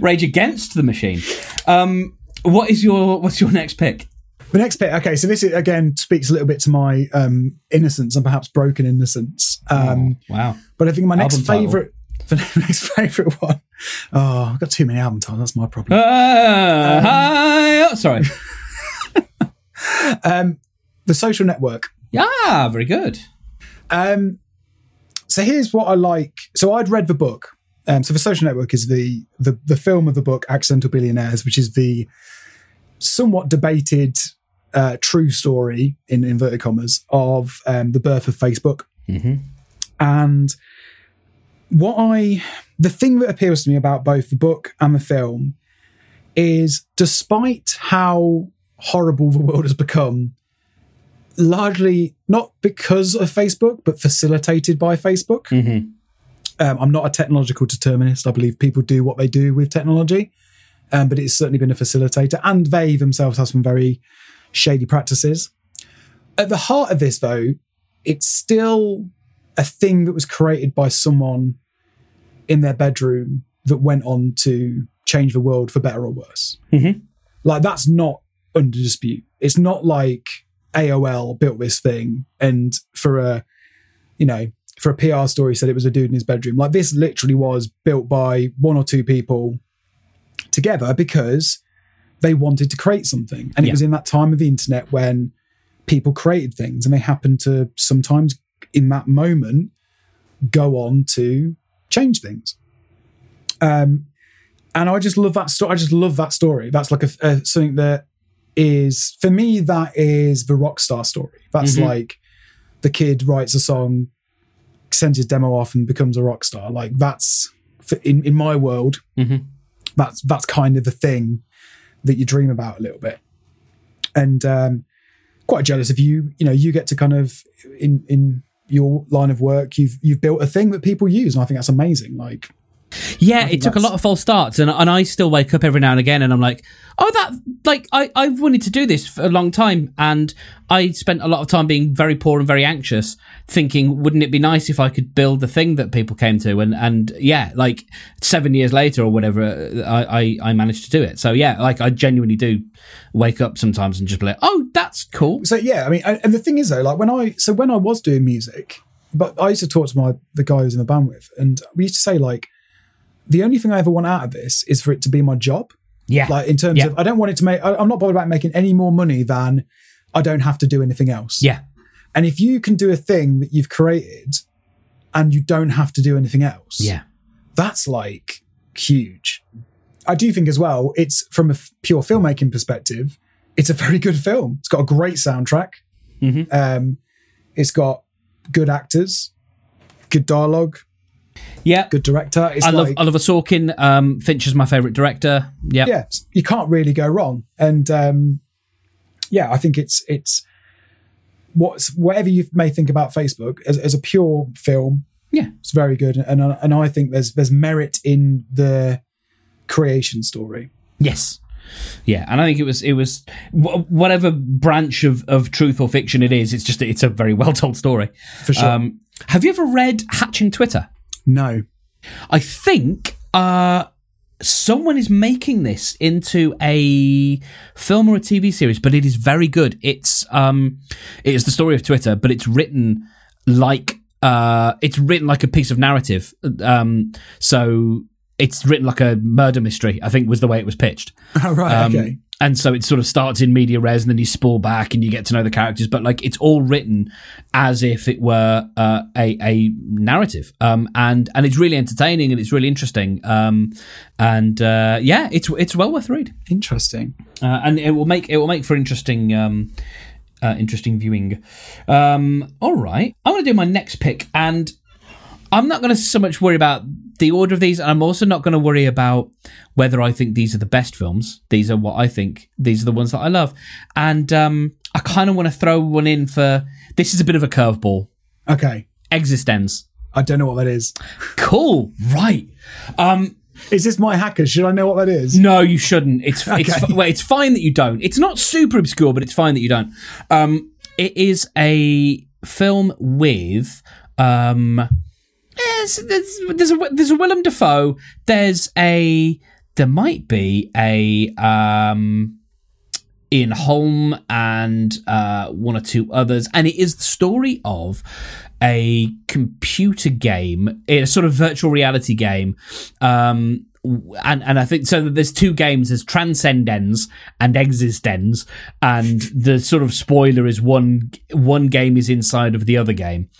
[0.00, 1.20] Rage Against the Machine.
[1.66, 4.08] Um, what is your what's your next pick?
[4.52, 7.56] the next bit, okay, so this is, again speaks a little bit to my um,
[7.70, 9.62] innocence and perhaps broken innocence.
[9.70, 10.56] Um, Wow.
[10.78, 11.90] But I think my next favourite,
[12.54, 13.60] the next favourite one,
[14.12, 15.40] oh, I've got too many album titles.
[15.40, 15.98] That's my problem.
[15.98, 18.22] Uh, hi- oh, sorry.
[20.24, 20.58] Um,
[21.06, 21.88] the Social Network.
[22.12, 23.18] Yeah, very good.
[23.88, 24.38] Um,
[25.26, 26.34] so here's what I like.
[26.54, 27.56] So I'd read the book.
[27.86, 31.44] Um, so the Social Network is the, the the film of the book Accidental Billionaires,
[31.44, 32.06] which is the
[32.98, 34.16] somewhat debated
[34.74, 38.82] uh, true story in inverted commas of um, the birth of Facebook.
[39.08, 39.40] Mhm.
[39.98, 40.54] And
[41.70, 42.42] what I
[42.78, 45.54] the thing that appeals to me about both the book and the film
[46.36, 50.32] is despite how horrible the world has become
[51.36, 55.44] largely not because of Facebook, but facilitated by Facebook.
[55.46, 55.92] Mhm.
[56.58, 58.26] Um, I'm not a technological determinist.
[58.26, 60.30] I believe people do what they do with technology,
[60.92, 64.00] um, but it's certainly been a facilitator, and they themselves have some very
[64.52, 65.50] shady practices.
[66.36, 67.54] At the heart of this, though,
[68.04, 69.06] it's still
[69.60, 71.54] a thing that was created by someone
[72.48, 76.56] in their bedroom that went on to change the world for better or worse.
[76.72, 77.02] Mhm.
[77.44, 78.22] Like that's not
[78.54, 79.22] under dispute.
[79.38, 80.26] It's not like
[80.74, 83.44] AOL built this thing and for a,
[84.18, 86.56] you know, for a PR story said it was a dude in his bedroom.
[86.56, 89.58] Like this literally was built by one or two people
[90.50, 91.58] together because
[92.22, 93.52] they wanted to create something.
[93.56, 93.70] And Yeah.
[93.70, 95.32] it was in that time of the internet when
[95.86, 98.38] people created things and they happened to sometimes
[98.72, 99.70] in that moment
[100.50, 101.56] go on to
[101.90, 102.56] change things.
[103.60, 104.06] Um,
[104.74, 105.72] and I just love that story.
[105.72, 106.70] I just love that story.
[106.70, 108.06] That's like a, a something that
[108.56, 109.60] is for me.
[109.60, 111.40] That is the rock star story.
[111.52, 111.84] That's Mhm.
[111.84, 112.16] like
[112.82, 114.08] the kid writes a song,
[114.90, 116.70] sends his demo off, and becomes a rock star.
[116.70, 117.50] Like that's
[117.82, 119.02] for, in in my world.
[119.18, 119.44] Mhm.
[119.96, 121.42] That's that's kind of the thing
[122.04, 123.18] that you dream about a little bit.
[124.14, 124.84] And um,
[125.46, 126.32] quite jealous of you.
[126.38, 127.42] You know, you get to kind of
[127.78, 131.42] in in your line of work, you've you've built a thing that people use, and
[131.42, 132.16] I think that's amazing.
[132.16, 132.50] Like
[133.18, 135.80] Yeah, it took a lot of false starts, and and I still wake up every
[135.80, 136.64] now and again, and I'm like,
[136.98, 137.32] oh, that
[137.64, 140.34] like I I've wanted to do this for a long time, and
[140.68, 144.30] I spent a lot of time being very poor and very anxious, thinking, wouldn't it
[144.30, 147.52] be nice if I could build the thing that people came to, and and yeah,
[147.54, 147.84] like
[148.22, 151.18] seven years later or whatever, uh, I I, I managed to do it.
[151.18, 152.60] So yeah, like I genuinely do
[153.12, 155.44] wake up sometimes and just be like, oh, that's cool.
[155.44, 157.70] so yeah, I mean, and and the thing is though, like when I so when
[157.70, 158.80] I was doing music,
[159.14, 161.28] but I used to talk to my the guy who was in the band with,
[161.36, 162.48] and we used to say like,
[163.30, 165.34] the only thing I ever want out of this is for it to be my
[165.36, 165.72] job.
[166.06, 166.86] Yeah, Like in terms Yeah.
[166.88, 167.64] of, I don't want it to make.
[167.64, 169.64] I, I'm not bothered about making any more money than
[170.12, 171.40] I don't have to do anything else.
[171.42, 171.60] yeah,
[172.14, 174.34] And if you can do a thing that you've created,
[175.14, 177.02] and you don't have to do anything else, yeah,
[177.54, 178.42] that's like
[178.76, 179.44] huge.
[180.06, 183.18] I do think as well, it's from a f- pure filmmaking perspective,
[183.56, 184.56] it's a very good film.
[184.60, 185.70] It's got a great soundtrack.
[186.22, 186.46] Mhm.
[186.52, 186.96] Um,
[187.54, 188.02] it's got
[188.50, 189.32] good actors,
[190.08, 190.78] good dialogue.
[191.64, 191.88] Yeah.
[191.88, 192.50] good director.
[192.54, 193.74] It's I love like, Oliver Sorkin.
[193.78, 195.52] Um, Fincher's my favorite director.
[195.68, 195.86] Yeah.
[195.86, 197.44] yeah, you can't really go wrong.
[197.58, 198.40] And um,
[199.30, 200.44] yeah, I think it's it's
[201.52, 205.48] what's whatever you may think about Facebook as, as a pure film, Yeah.
[205.60, 206.16] it's very good.
[206.16, 209.02] And and I think there's there's merit in the
[209.68, 210.70] creation story.
[210.98, 211.40] Yes.
[212.04, 216.20] Yeah, and I think it was it was whatever branch of, of truth or fiction
[216.22, 216.52] it is.
[216.52, 218.08] It's just it's a very well told story.
[218.44, 218.68] For sure.
[218.68, 220.88] Um, have you ever read Hatching Twitter?
[221.26, 221.62] No,
[222.30, 223.84] I think uh,
[224.42, 227.40] someone is making this into a
[227.76, 229.78] film or a TV series, but it is very good.
[229.82, 230.78] It's um,
[231.24, 233.06] it is the story of Twitter, but it's written
[233.46, 236.32] like uh, it's written like a piece of narrative.
[236.62, 238.02] Um, so
[238.38, 240.00] it's written like a murder mystery.
[240.02, 241.12] I think was the way it was pitched.
[241.44, 244.16] oh, right, Um, okay, And so it sort of starts in media res, and then
[244.18, 245.88] you spool back, and you get to know the characters.
[245.88, 247.12] But like it's all written
[247.52, 252.40] as if it were uh, a a narrative, um, and and it's really entertaining and
[252.40, 253.20] it's really interesting.
[253.24, 253.72] Um,
[254.18, 257.14] and uh, yeah, it's it's well worth read, interesting.
[257.42, 259.34] uh, and it will make it will make for interesting.
[259.34, 259.72] Um,
[260.42, 261.42] uh, interesting viewing.
[261.86, 264.72] Um, all right, I want to do my next pick, and
[265.52, 266.82] I'm not going to so much worry about
[267.20, 269.30] the order of these, and I'm also not going to worry about
[269.74, 271.40] whether I think these are the best films.
[271.48, 272.50] These are what I think.
[272.58, 273.54] These are the ones that I love,
[273.94, 276.66] and um, I kind of want to throw one in for.
[276.96, 278.08] This is a bit of a curveball.
[278.48, 279.84] Okay, eXistenZ.
[280.12, 280.92] I don't know what that is.
[281.36, 281.92] Cool.
[282.12, 282.48] Right.
[282.98, 283.36] Um,
[283.70, 284.44] Is this my hacker?
[284.44, 285.38] Should I know what that is?
[285.38, 286.24] No, you shouldn't.
[286.24, 286.92] It's it's Okay.
[286.94, 288.02] well, it's fine that you don't.
[288.02, 289.92] It's not super obscure, but it's fine that you don't.
[290.30, 293.82] Um, it is a film with
[294.18, 294.88] um,
[295.80, 297.96] there's there's a there's a Willem Dafoe.
[298.26, 299.38] There's a
[299.76, 302.36] there might be a um.
[303.32, 308.02] Ian Holm and uh, one or two others, and it is the story of
[308.60, 312.56] a computer game, a sort of virtual reality game,
[313.00, 313.66] um,
[314.24, 315.08] and and I think so.
[315.08, 317.08] There's two games: there's tranCendenZ
[317.40, 318.46] and eXistenZ,
[318.82, 323.30] and the sort of spoiler is one one game is inside of the other game.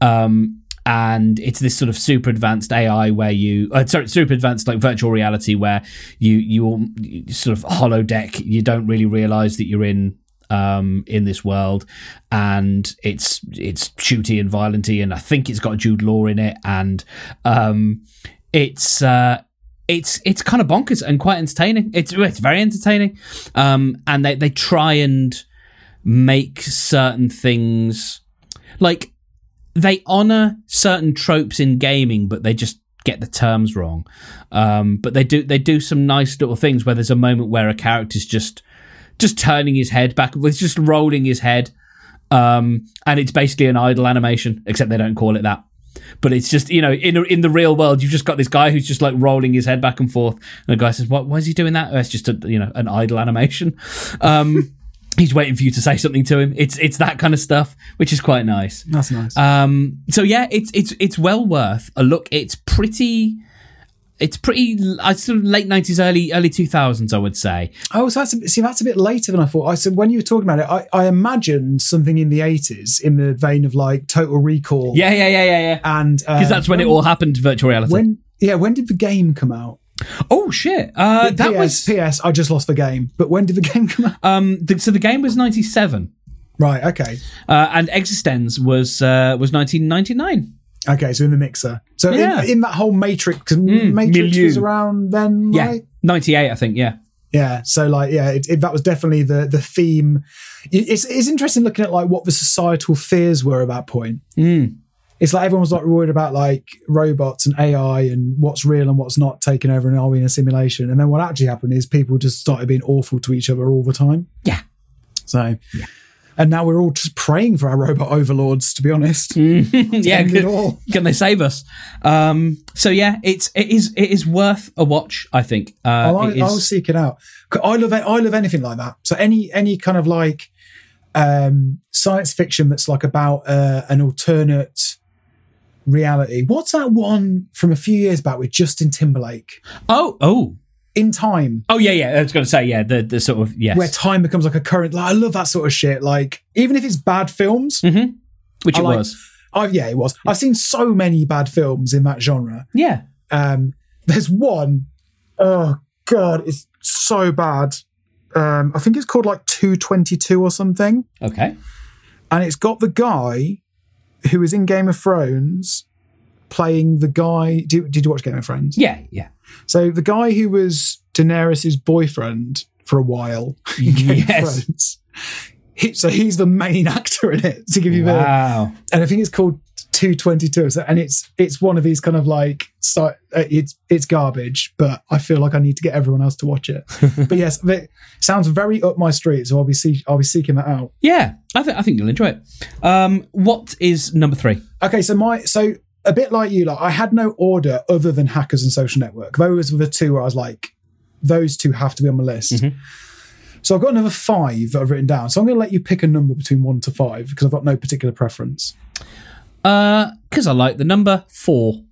[0.00, 4.68] Um, and it's this sort of super advanced AI where you, uh, sorry, super advanced
[4.68, 5.82] like virtual reality where
[6.20, 10.16] you you you sort of holodeck You don't really realize that you're in
[10.48, 11.84] um in this world
[12.30, 16.56] and it's it's shooty and violenty and I think it's got Jude Law in it
[16.64, 17.04] and
[17.44, 18.02] um
[18.52, 19.42] it's uh
[19.88, 21.90] it's it's kind of bonkers and quite entertaining.
[21.94, 23.18] It's it's very entertaining.
[23.56, 25.34] Um and they they try and
[26.04, 28.20] make certain things
[28.78, 29.10] like
[29.76, 34.06] they honor certain tropes in gaming, but they just get the terms wrong.
[34.50, 37.68] Um, but they do they do some nice little things where there's a moment where
[37.68, 38.62] a character's just
[39.18, 41.70] just turning his head back, with just rolling his head,
[42.30, 45.62] um, and it's basically an idle animation, except they don't call it that.
[46.20, 48.70] But it's just you know in in the real world, you've just got this guy
[48.70, 51.26] who's just like rolling his head back and forth, and the guy says, "What?
[51.26, 53.76] Why is he doing that?" Oh, it's just a you know an idle animation.
[54.20, 54.75] Um,
[55.18, 56.54] he's waiting for you to say something to him.
[56.56, 58.82] It's it's that kind of stuff, which is quite nice.
[58.84, 59.36] That's nice.
[59.36, 62.28] Um, so yeah, it's it's it's well worth a look.
[62.30, 63.36] It's pretty,
[64.18, 67.72] it's pretty uh, sort of late nineties, early early two thousands, I would say.
[67.94, 69.66] oh, so that's a, see, that's a bit later than I thought.
[69.66, 73.00] I said when you were talking about it, I, I imagined something in the eighties
[73.02, 74.92] in the vein of like Total Recall.
[74.94, 75.80] Yeah, yeah, yeah, yeah, yeah.
[75.84, 77.36] and Because because that's when it all happened.
[77.38, 77.92] Virtual reality.
[77.92, 79.78] When yeah, when did the game come out?
[80.30, 82.20] Oh shit, uh, that PS, was PS.
[82.22, 84.16] I just lost the game, but when did the game come out?
[84.22, 84.58] um.
[84.64, 86.12] The, so the game was ninety seven,
[86.58, 86.84] Right.
[86.84, 87.16] Okay.
[87.48, 90.54] uh, and eXistenZ was uh was nineteen ninety nine.
[90.88, 91.12] Okay.
[91.12, 91.80] So in the mixer.
[91.96, 92.42] So Yeah.
[92.42, 94.44] in, in that whole Matrix, 'cause Matrix milieu.
[94.44, 95.82] was around then, Yeah, right?
[96.02, 96.76] ninety eight, I think.
[96.76, 96.96] Yeah.
[97.32, 97.62] Yeah.
[97.64, 100.22] So like, yeah, it, it, that was definitely the the theme.
[100.70, 104.20] It's it's interesting looking at like what the societal fears were at that point.
[104.36, 104.76] Mm.
[105.18, 109.16] It's like everyone's like worried about like robots and AI and what's real and what's
[109.16, 110.90] not taking over and are we in a simulation?
[110.90, 113.82] And then what actually happened is people just started being awful to each other all
[113.82, 114.26] the time.
[114.44, 114.60] Yeah.
[115.24, 115.56] So,
[116.38, 118.74] and now we're all just praying for our robot overlords.
[118.74, 121.64] To be honest, yeah, can, can they save us?
[122.02, 125.26] Um, so yeah, it's it is it is worth a watch.
[125.32, 125.74] I think.
[125.84, 127.16] Uh, I'll, it is- I'll seek it out.
[127.64, 128.96] I love I love anything like that.
[129.02, 130.50] So any any kind of like
[131.14, 134.96] um, science fiction that's like about uh, an alternate
[135.86, 136.44] reality.
[136.46, 139.62] What's that one from a few years back with Justin Timberlake?
[139.88, 140.56] oh oh
[140.94, 142.10] In time, oh yeah yeah.
[142.18, 144.54] I was going to say yeah the the sort of yes, where time becomes like
[144.54, 144.94] a current.
[144.94, 146.02] Like I love that sort of shit.
[146.02, 149.16] Like even if it's bad films, which I it like- was.
[149.52, 150.14] I yeah, it was.
[150.26, 152.66] I've seen so many bad films in that genre.
[152.74, 153.02] Yeah.
[153.30, 153.72] Um,
[154.06, 154.86] there's one,
[155.38, 157.74] oh god, it's so bad.
[158.34, 161.04] Um, I think it's called like 222 or something.
[161.22, 161.56] Okay.
[162.30, 163.62] And it's got the guy
[164.30, 165.84] who was in Game of Thrones
[166.48, 167.60] playing the guy.
[167.66, 168.76] Did, did you watch Game of Thrones?
[168.78, 169.28] Yeah, yeah.
[169.66, 174.58] So the guy who was Daenerys' boyfriend for a while in Game Yes.
[174.58, 174.98] of Thrones.
[175.74, 177.66] He, so he's the main actor in it.
[177.68, 178.72] To give you Wow.
[178.92, 179.60] and I think it's called
[179.96, 180.70] 222.
[180.70, 185.02] So, and it's it's one of these kind of like uh, it's it's garbage, but
[185.10, 186.84] I feel like I need to get everyone else to watch it.
[187.28, 190.56] but yes, it sounds very up my street, so I'll be see, I'll be seeking
[190.56, 190.92] that out.
[191.00, 192.42] Yeah, I, th- I think you'll enjoy it.
[192.82, 194.60] Um, what is number three?
[194.82, 198.26] Okay, so my so a bit like you, like I had no order other than
[198.26, 199.38] Hackers and Social Network.
[199.38, 200.68] Those were the two where I was like,
[201.22, 202.62] those two have to be on my list.
[203.62, 205.28] So I've got another five that I've written down.
[205.28, 207.50] So I'm going to let you pick a number between one to five because I've
[207.50, 208.76] got no particular preference.
[210.30, 211.82] Because I like the number four.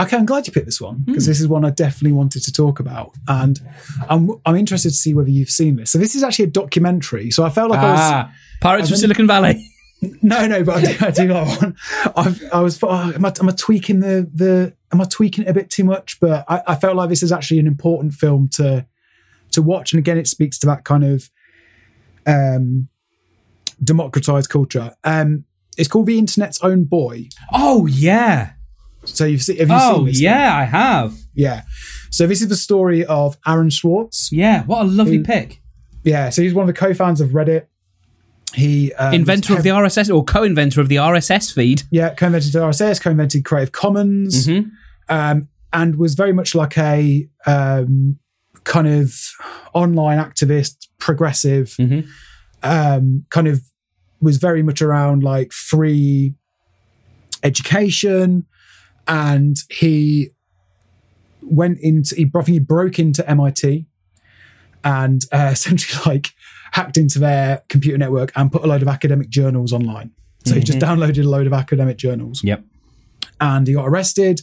[0.00, 2.52] Okay, I'm glad you picked this one because this is one I definitely wanted to
[2.52, 3.60] talk about, and
[4.08, 5.90] I'm I'm interested to see whether you've seen this.
[5.90, 7.32] So this is actually a documentary.
[7.32, 9.64] So I felt like I was Ah, Pirates of Silicon Valley.
[10.22, 11.76] No, no, but I do, I do like one.
[12.14, 14.72] I've, I was, oh, am, I, am I tweaking the the?
[14.92, 16.20] Am I tweaking it a bit too much?
[16.20, 18.86] But I, I felt like this is actually an important film to
[19.50, 21.28] to watch, and again, it speaks to that kind of
[22.26, 22.88] um,
[23.82, 24.94] democratized culture.
[25.02, 25.46] Um,
[25.78, 27.28] it's called The Internet's Own Boy.
[27.52, 28.52] Oh yeah.
[29.04, 29.56] So you've seen?
[29.58, 30.20] Have you Oh seen this?
[30.20, 31.14] yeah, I have.
[31.34, 31.62] yeah.
[32.10, 34.30] So this is the story of Aaron Swartz.
[34.32, 35.62] Yeah, what a lovely Who- pick.
[36.04, 37.66] Yeah, so he's one of the co-founders of Reddit.
[38.54, 41.82] He um, Inventor of the RSS or co-inventor of the RSS feed.
[41.90, 44.46] yeah, co-invented RSS, co-invented Creative Commons.
[44.46, 44.70] Mhm.
[45.10, 48.18] um, and was very much like a um,
[48.64, 49.12] kind of
[49.74, 52.06] online activist, progressive, Mhm.
[52.62, 53.60] um, kind of
[54.20, 56.34] was very much around like free
[57.42, 58.46] education.
[59.06, 60.30] And he
[61.42, 63.86] went into, he, I think he broke into MIT
[64.84, 66.30] and uh, essentially like
[66.72, 70.10] hacked into their computer network and put a load of academic journals online.
[70.44, 72.64] So he just downloaded a load of academic journals Yep.
[73.40, 74.40] and he got arrested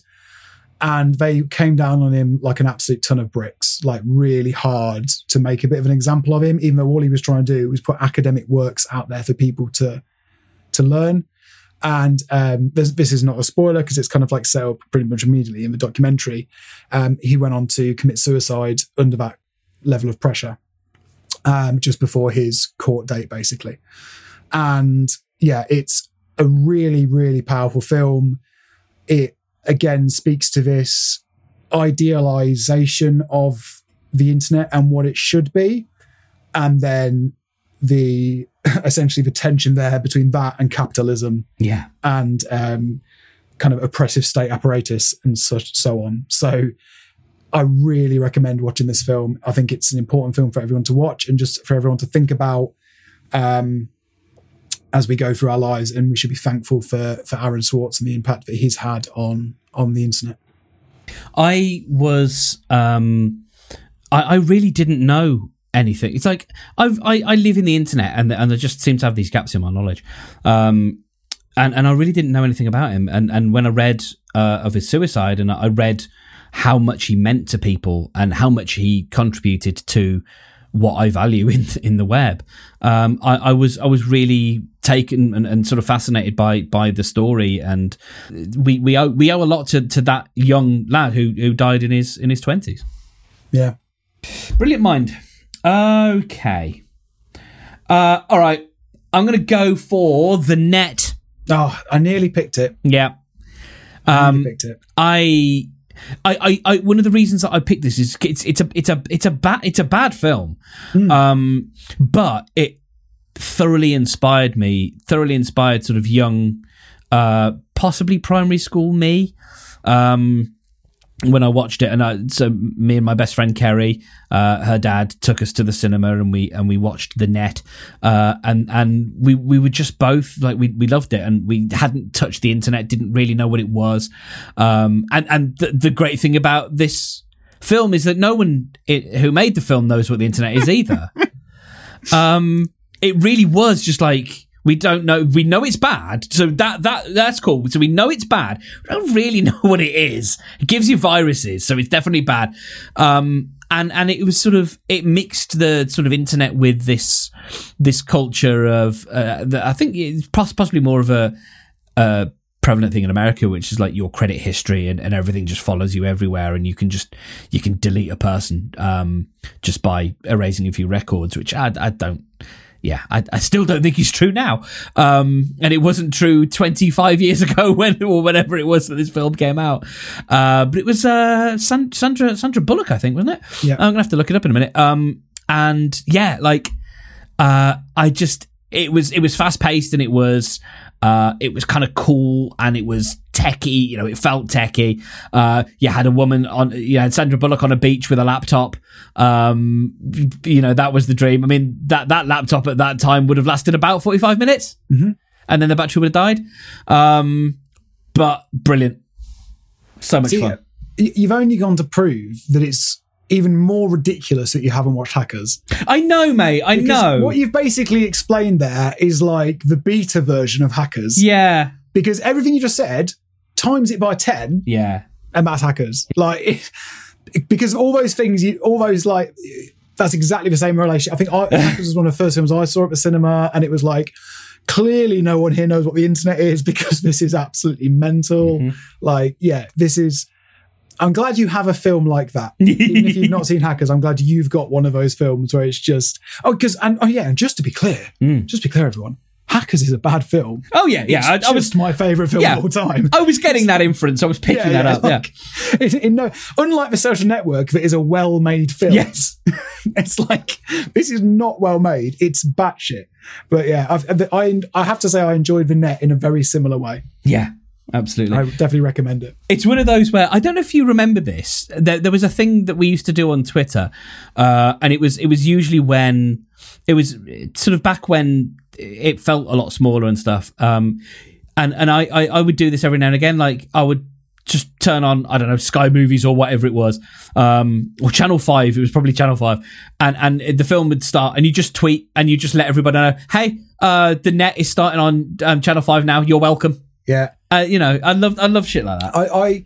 [0.82, 5.10] and they came down on him like an absolute ton of bricks like really hard
[5.28, 6.60] to make a bit of an example of him.
[6.62, 9.34] Even though all he was trying to do was put academic works out there for
[9.34, 10.02] people to
[10.74, 11.26] to learn.
[11.84, 14.80] And um, this, this is not a spoiler because it's kind of like set up
[14.92, 16.48] pretty much immediately in the documentary.
[16.92, 19.38] Um, he went on to commit suicide under that
[19.84, 20.58] level of pressure
[21.44, 23.78] um, just before his court date basically.
[24.52, 25.10] And
[25.40, 28.40] yeah it's a really really powerful film.
[29.08, 31.24] It again speaks to this
[31.74, 33.82] idealization of
[34.14, 35.88] the internet and what it should be
[36.54, 37.34] and then
[37.82, 38.48] the
[38.84, 41.46] essentially the tension there between that and capitalism.
[41.60, 41.88] Yeah.
[42.04, 43.02] and um,
[43.58, 46.26] kind of oppressive state apparatus and such so on.
[46.30, 46.70] So
[47.54, 49.40] i really recommend watching this film.
[49.46, 52.06] I think it's an important film for everyone to watch and just for everyone to
[52.06, 52.74] think about
[53.32, 53.88] um,
[54.92, 55.92] as we go through our lives.
[55.92, 59.08] And we should be thankful for for aaron swartz and the impact that he's had
[59.16, 60.38] on on the internet
[61.36, 63.46] I was um
[64.12, 66.16] I, I really didn't know anything.
[66.16, 69.06] It's like I've, I I live in the internet and and I just seem to
[69.06, 70.04] have these gaps in my knowledge.
[70.44, 71.04] Um
[71.58, 73.10] and and I really didn't know anything about him.
[73.10, 76.06] And and when I read uh, of his suicide and I read
[76.52, 80.22] how much he meant to people and how much he contributed to
[80.72, 82.46] what I value in in the web.
[82.82, 86.92] Um, I, I was I was really taken and, and sort of fascinated by by
[86.92, 87.98] the story, and
[88.58, 91.84] we we owe we owe a lot to, to that young lad who who died
[91.84, 92.86] in his in his twenties.
[93.52, 93.76] yeah
[94.58, 95.16] Brilliant mind.
[95.64, 96.84] Okay.
[97.90, 98.68] Uh, all right.
[99.14, 101.14] I'm going to go for the net.
[101.50, 103.16] oh i nearly picked it Yeah.
[104.08, 105.68] I Um, picked it I,
[106.26, 108.68] I, I, I, one of the reasons that I picked this is it's it's a
[108.76, 110.58] it's a it's a bad it's a bad film,
[111.10, 112.80] um, but it
[113.36, 114.96] thoroughly inspired me.
[115.06, 116.64] Thoroughly inspired sort of young,
[117.12, 119.36] uh, possibly primary school me.
[119.84, 120.56] Um,
[121.24, 124.78] when I watched it, and I, so me and my best friend Kerry, uh, her
[124.78, 127.62] dad took us to the cinema, and we and we watched The Net,
[128.04, 131.70] uh, and and we we were just both like we we loved it, and we
[131.72, 134.10] hadn't touched the internet, didn't really know what it was,
[134.58, 137.24] um, and and the, the great thing about this
[137.62, 140.70] film is that no one it, who made the film knows what the internet is
[140.70, 141.12] either.
[142.14, 142.66] um,
[143.06, 145.24] it really was just like we don't know.
[145.24, 147.68] We know it's bad, so that that that's cool.
[147.70, 148.62] So we know it's bad.
[148.90, 150.38] We don't really know what it is.
[150.60, 152.56] It gives you viruses, so it's definitely bad.
[152.96, 157.30] Um, and and it was sort of it mixed the sort of internet with this
[157.80, 161.34] this culture of uh, the, I think it's possibly more of a.
[161.96, 162.26] Uh,
[162.62, 165.94] prevalent thing in America, which is like your credit history and, and everything just follows
[165.94, 167.16] you everywhere, and you can just
[167.52, 169.28] you can delete a person um,
[169.62, 172.24] just by erasing a few records, which I, I don't.
[172.86, 174.64] Yeah, I, I still don't think he's true now.
[174.96, 179.10] Um, and it wasn't true 25 years ago when or whenever it was that this
[179.10, 179.86] film came out.
[180.30, 183.64] Uh, but it was uh, San- Sandra Sandra Bullock, I think, wasn't it?
[183.64, 183.74] Yeah.
[183.74, 184.76] I'm gonna have to look it up in a minute.
[184.78, 186.70] Um, and yeah, like
[187.40, 190.60] uh, I just it was it was fast paced and it was
[191.06, 193.88] uh, it was kind of cool and it was techie.
[193.90, 195.02] You know, it felt techie.
[195.34, 198.24] Uh, you had a woman on, you had Sandra Bullock on a beach with a
[198.24, 198.76] laptop.
[199.16, 199.94] Um,
[200.46, 201.44] you know, that was the dream.
[201.44, 204.78] I mean, that that laptop at that time would have lasted about forty five minutes,
[204.92, 205.16] Mhm.
[205.50, 206.40] and then the battery would have died.
[206.88, 207.60] Um,
[208.14, 209.00] but brilliant,
[210.00, 210.58] so much See, fun.
[210.98, 215.62] you've only gone to prove that it's even more ridiculous that you haven't watched Hackers.
[215.88, 216.62] I know, mate.
[216.62, 217.22] I Because know.
[217.22, 221.22] What you've basically explained there is like the beta version of Hackers.
[221.24, 223.14] yeah, Because everything you just said
[223.56, 225.04] times it by 10 yeah,
[225.34, 226.08] and that's Hackers.
[226.16, 226.72] Like, it,
[227.50, 229.34] because all those things, you, all those like,
[229.98, 231.12] that's exactly the same relation.
[231.12, 233.50] I think I, Hackers was one of the first films I saw at the cinema
[233.54, 234.12] and it was like,
[234.68, 238.60] clearly no one here knows what the internet is because this is absolutely mental.
[238.60, 238.76] Mhm.
[239.02, 240.28] Like, yeah, this is.
[241.00, 242.54] I'm glad you have a film like that.
[242.60, 245.64] Even if you've not seen Hackers, I'm glad you've got one of those films where
[245.64, 248.46] it's just oh, because and oh yeah, and just to be clear, Mm.
[248.46, 249.18] just to be clear, everyone,
[249.48, 250.64] Hackers is a bad film.
[250.74, 251.36] Oh yeah, yeah.
[251.36, 252.58] It's I, I was my favorite film Yeah.
[252.58, 253.10] of all time.
[253.14, 254.24] I was getting that inference.
[254.24, 255.04] I was picking that up.
[255.04, 255.32] like,
[255.80, 258.94] it- it- no, unlike the Social Network, that is a well-made film.
[258.94, 259.38] Yes.
[259.96, 260.60] it's like
[260.94, 262.16] this is not well made.
[262.20, 263.06] It's batshit.
[263.50, 266.44] But yeah, I've, I I have to say I enjoyed the net in a very
[266.44, 267.04] similar way.
[267.24, 267.50] yeah, yeah,
[267.98, 268.38] absolutely.
[268.38, 269.36] I would definitely recommend it.
[269.50, 271.70] it's one of those where I don't know if you remember this.
[271.76, 273.92] There, there was a thing that we used to do on Twitter,
[274.36, 276.46] uh, and it was it was usually when
[276.88, 277.18] it was
[277.56, 280.54] sort of back when it felt a lot smaller and stuff.
[280.60, 281.00] Um,
[281.58, 283.38] and and I, I I would do this every now and again.
[283.38, 284.08] Like I would
[284.46, 287.00] just turn on I don't know Sky Movies or whatever it was,
[287.36, 288.78] um, or Channel Five.
[288.78, 289.66] It was probably Channel Five,
[290.00, 292.98] and and the film would start, and you just tweet and you just let everybody
[292.98, 296.22] know, hey, uh, the net is starting on um, Channel Five now.
[296.22, 296.82] You're welcome.
[297.08, 299.16] Yeah, Uh, you know, I love I love shit like that.
[299.16, 299.66] I, I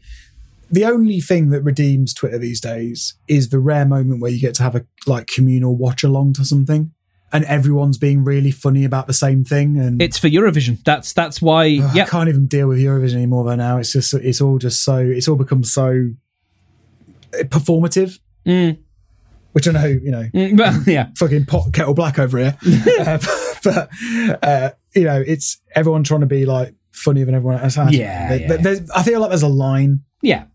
[0.72, 4.54] the only thing that redeems Twitter these days is the rare moment where you get
[4.56, 6.92] to have a like communal watch along to something,
[7.34, 9.80] and everyone's being really funny about the same thing.
[9.80, 10.84] And It's for Eurovision.
[10.84, 11.80] That's that's why.
[11.82, 13.46] Ugh, yeah, I can't even deal with Eurovision anymore.
[13.46, 16.12] Though now it's just it's all just so it's all become so
[17.32, 18.80] performative, Mm,
[19.52, 22.58] which I know you know mm, well, yeah, fucking pot kettle black over here.
[23.00, 23.18] uh,
[23.64, 23.90] but
[24.44, 27.78] uh, you know, it's everyone trying to be like funnier than everyone else.
[27.92, 28.58] Yeah, There- yeah.
[28.58, 30.02] there's- I feel like there's a line.
[30.22, 30.46] yeah.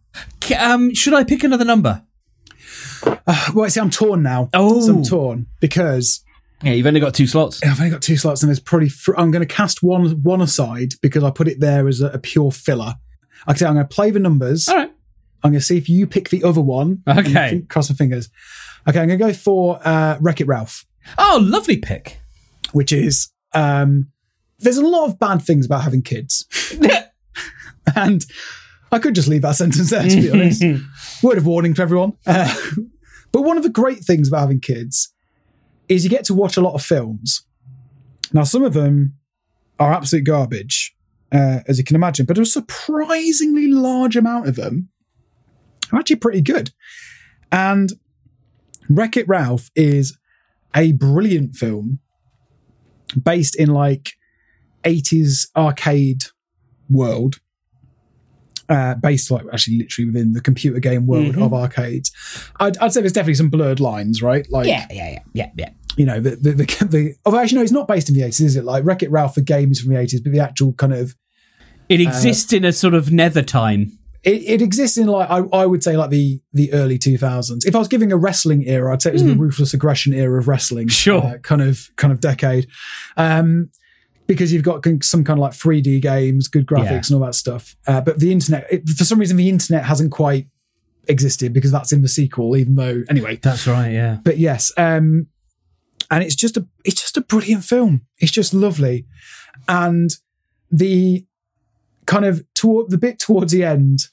[0.58, 2.02] Um, should I pick another number?
[3.04, 4.48] Uh, well, I see, I'm torn now.
[4.54, 4.80] Oh.
[4.80, 6.22] So I'm torn because
[6.62, 7.62] Yeah, you've only got two slots.
[7.62, 10.40] I've only got two slots, and there's probably fr- I'm going to cast one one
[10.40, 12.94] aside because I put it there as a, a pure filler.
[13.46, 14.68] Like I say, I'm going to play the numbers.
[14.68, 14.90] All right.
[15.42, 17.02] I'm going to see if you pick the other one.
[17.08, 17.50] Okay.
[17.50, 18.28] think- cross my fingers.
[18.88, 20.86] Okay, I'm going to go for uh, Wreck It Ralph.
[21.18, 22.20] Oh, lovely pick.
[22.72, 24.08] which is um,
[24.58, 26.46] there's a lot of bad things about having kids.
[27.96, 28.24] and
[28.92, 30.62] I could just leave that sentence there, to be honest.
[31.22, 32.14] Word of warning to everyone.
[32.26, 32.54] Uh,
[33.32, 35.12] but one of the great things about having kids
[35.88, 37.44] is you get to watch a lot of films.
[38.32, 39.14] Now, some of them
[39.78, 40.94] are absolute garbage,
[41.32, 44.88] uh, as you can imagine, but a surprisingly large amount of them
[45.92, 46.70] are actually pretty good.
[47.50, 47.92] And
[48.88, 50.16] Wreck It Ralph is
[50.74, 52.00] a brilliant film
[53.20, 54.12] based in like
[54.84, 56.24] 80s arcade
[56.90, 57.40] world
[58.68, 61.44] uh, based like actually literally within the computer game world Mhm.
[61.44, 62.10] of arcades
[62.60, 65.70] I'd, I'd say there's definitely some blurred lines right like yeah, yeah, yeah, yeah.
[65.96, 68.40] you know the the, the, the oh actually no it's not based in the 80s
[68.40, 70.94] is it like Wreck-It Ralph the game is from the 80s but the actual kind
[70.94, 71.14] of
[71.90, 73.98] It exists in a sort of nether time.
[74.22, 77.76] it, it exists in like I, I would say like the the early 2000s if
[77.76, 80.48] i was giving a wrestling era i'd say it was the ruthless aggression era of
[80.48, 81.22] wrestling Sure.
[81.22, 82.66] uh, kind of kind of decade
[83.18, 83.68] um
[84.26, 86.96] because you've got some kind of like 3d games good graphics Yeah.
[86.96, 90.12] and all that stuff uh, but the internet it, for some reason the internet hasn't
[90.12, 90.46] quite
[91.08, 93.92] existed because that's in the sequel even though anyway That's right.
[93.92, 94.18] Yeah.
[94.24, 95.26] but yes um
[96.10, 99.06] and it's just a it's just a brilliant film it's just lovely
[99.68, 100.10] and
[100.70, 101.24] the
[102.06, 104.08] kind of toward the bit towards the end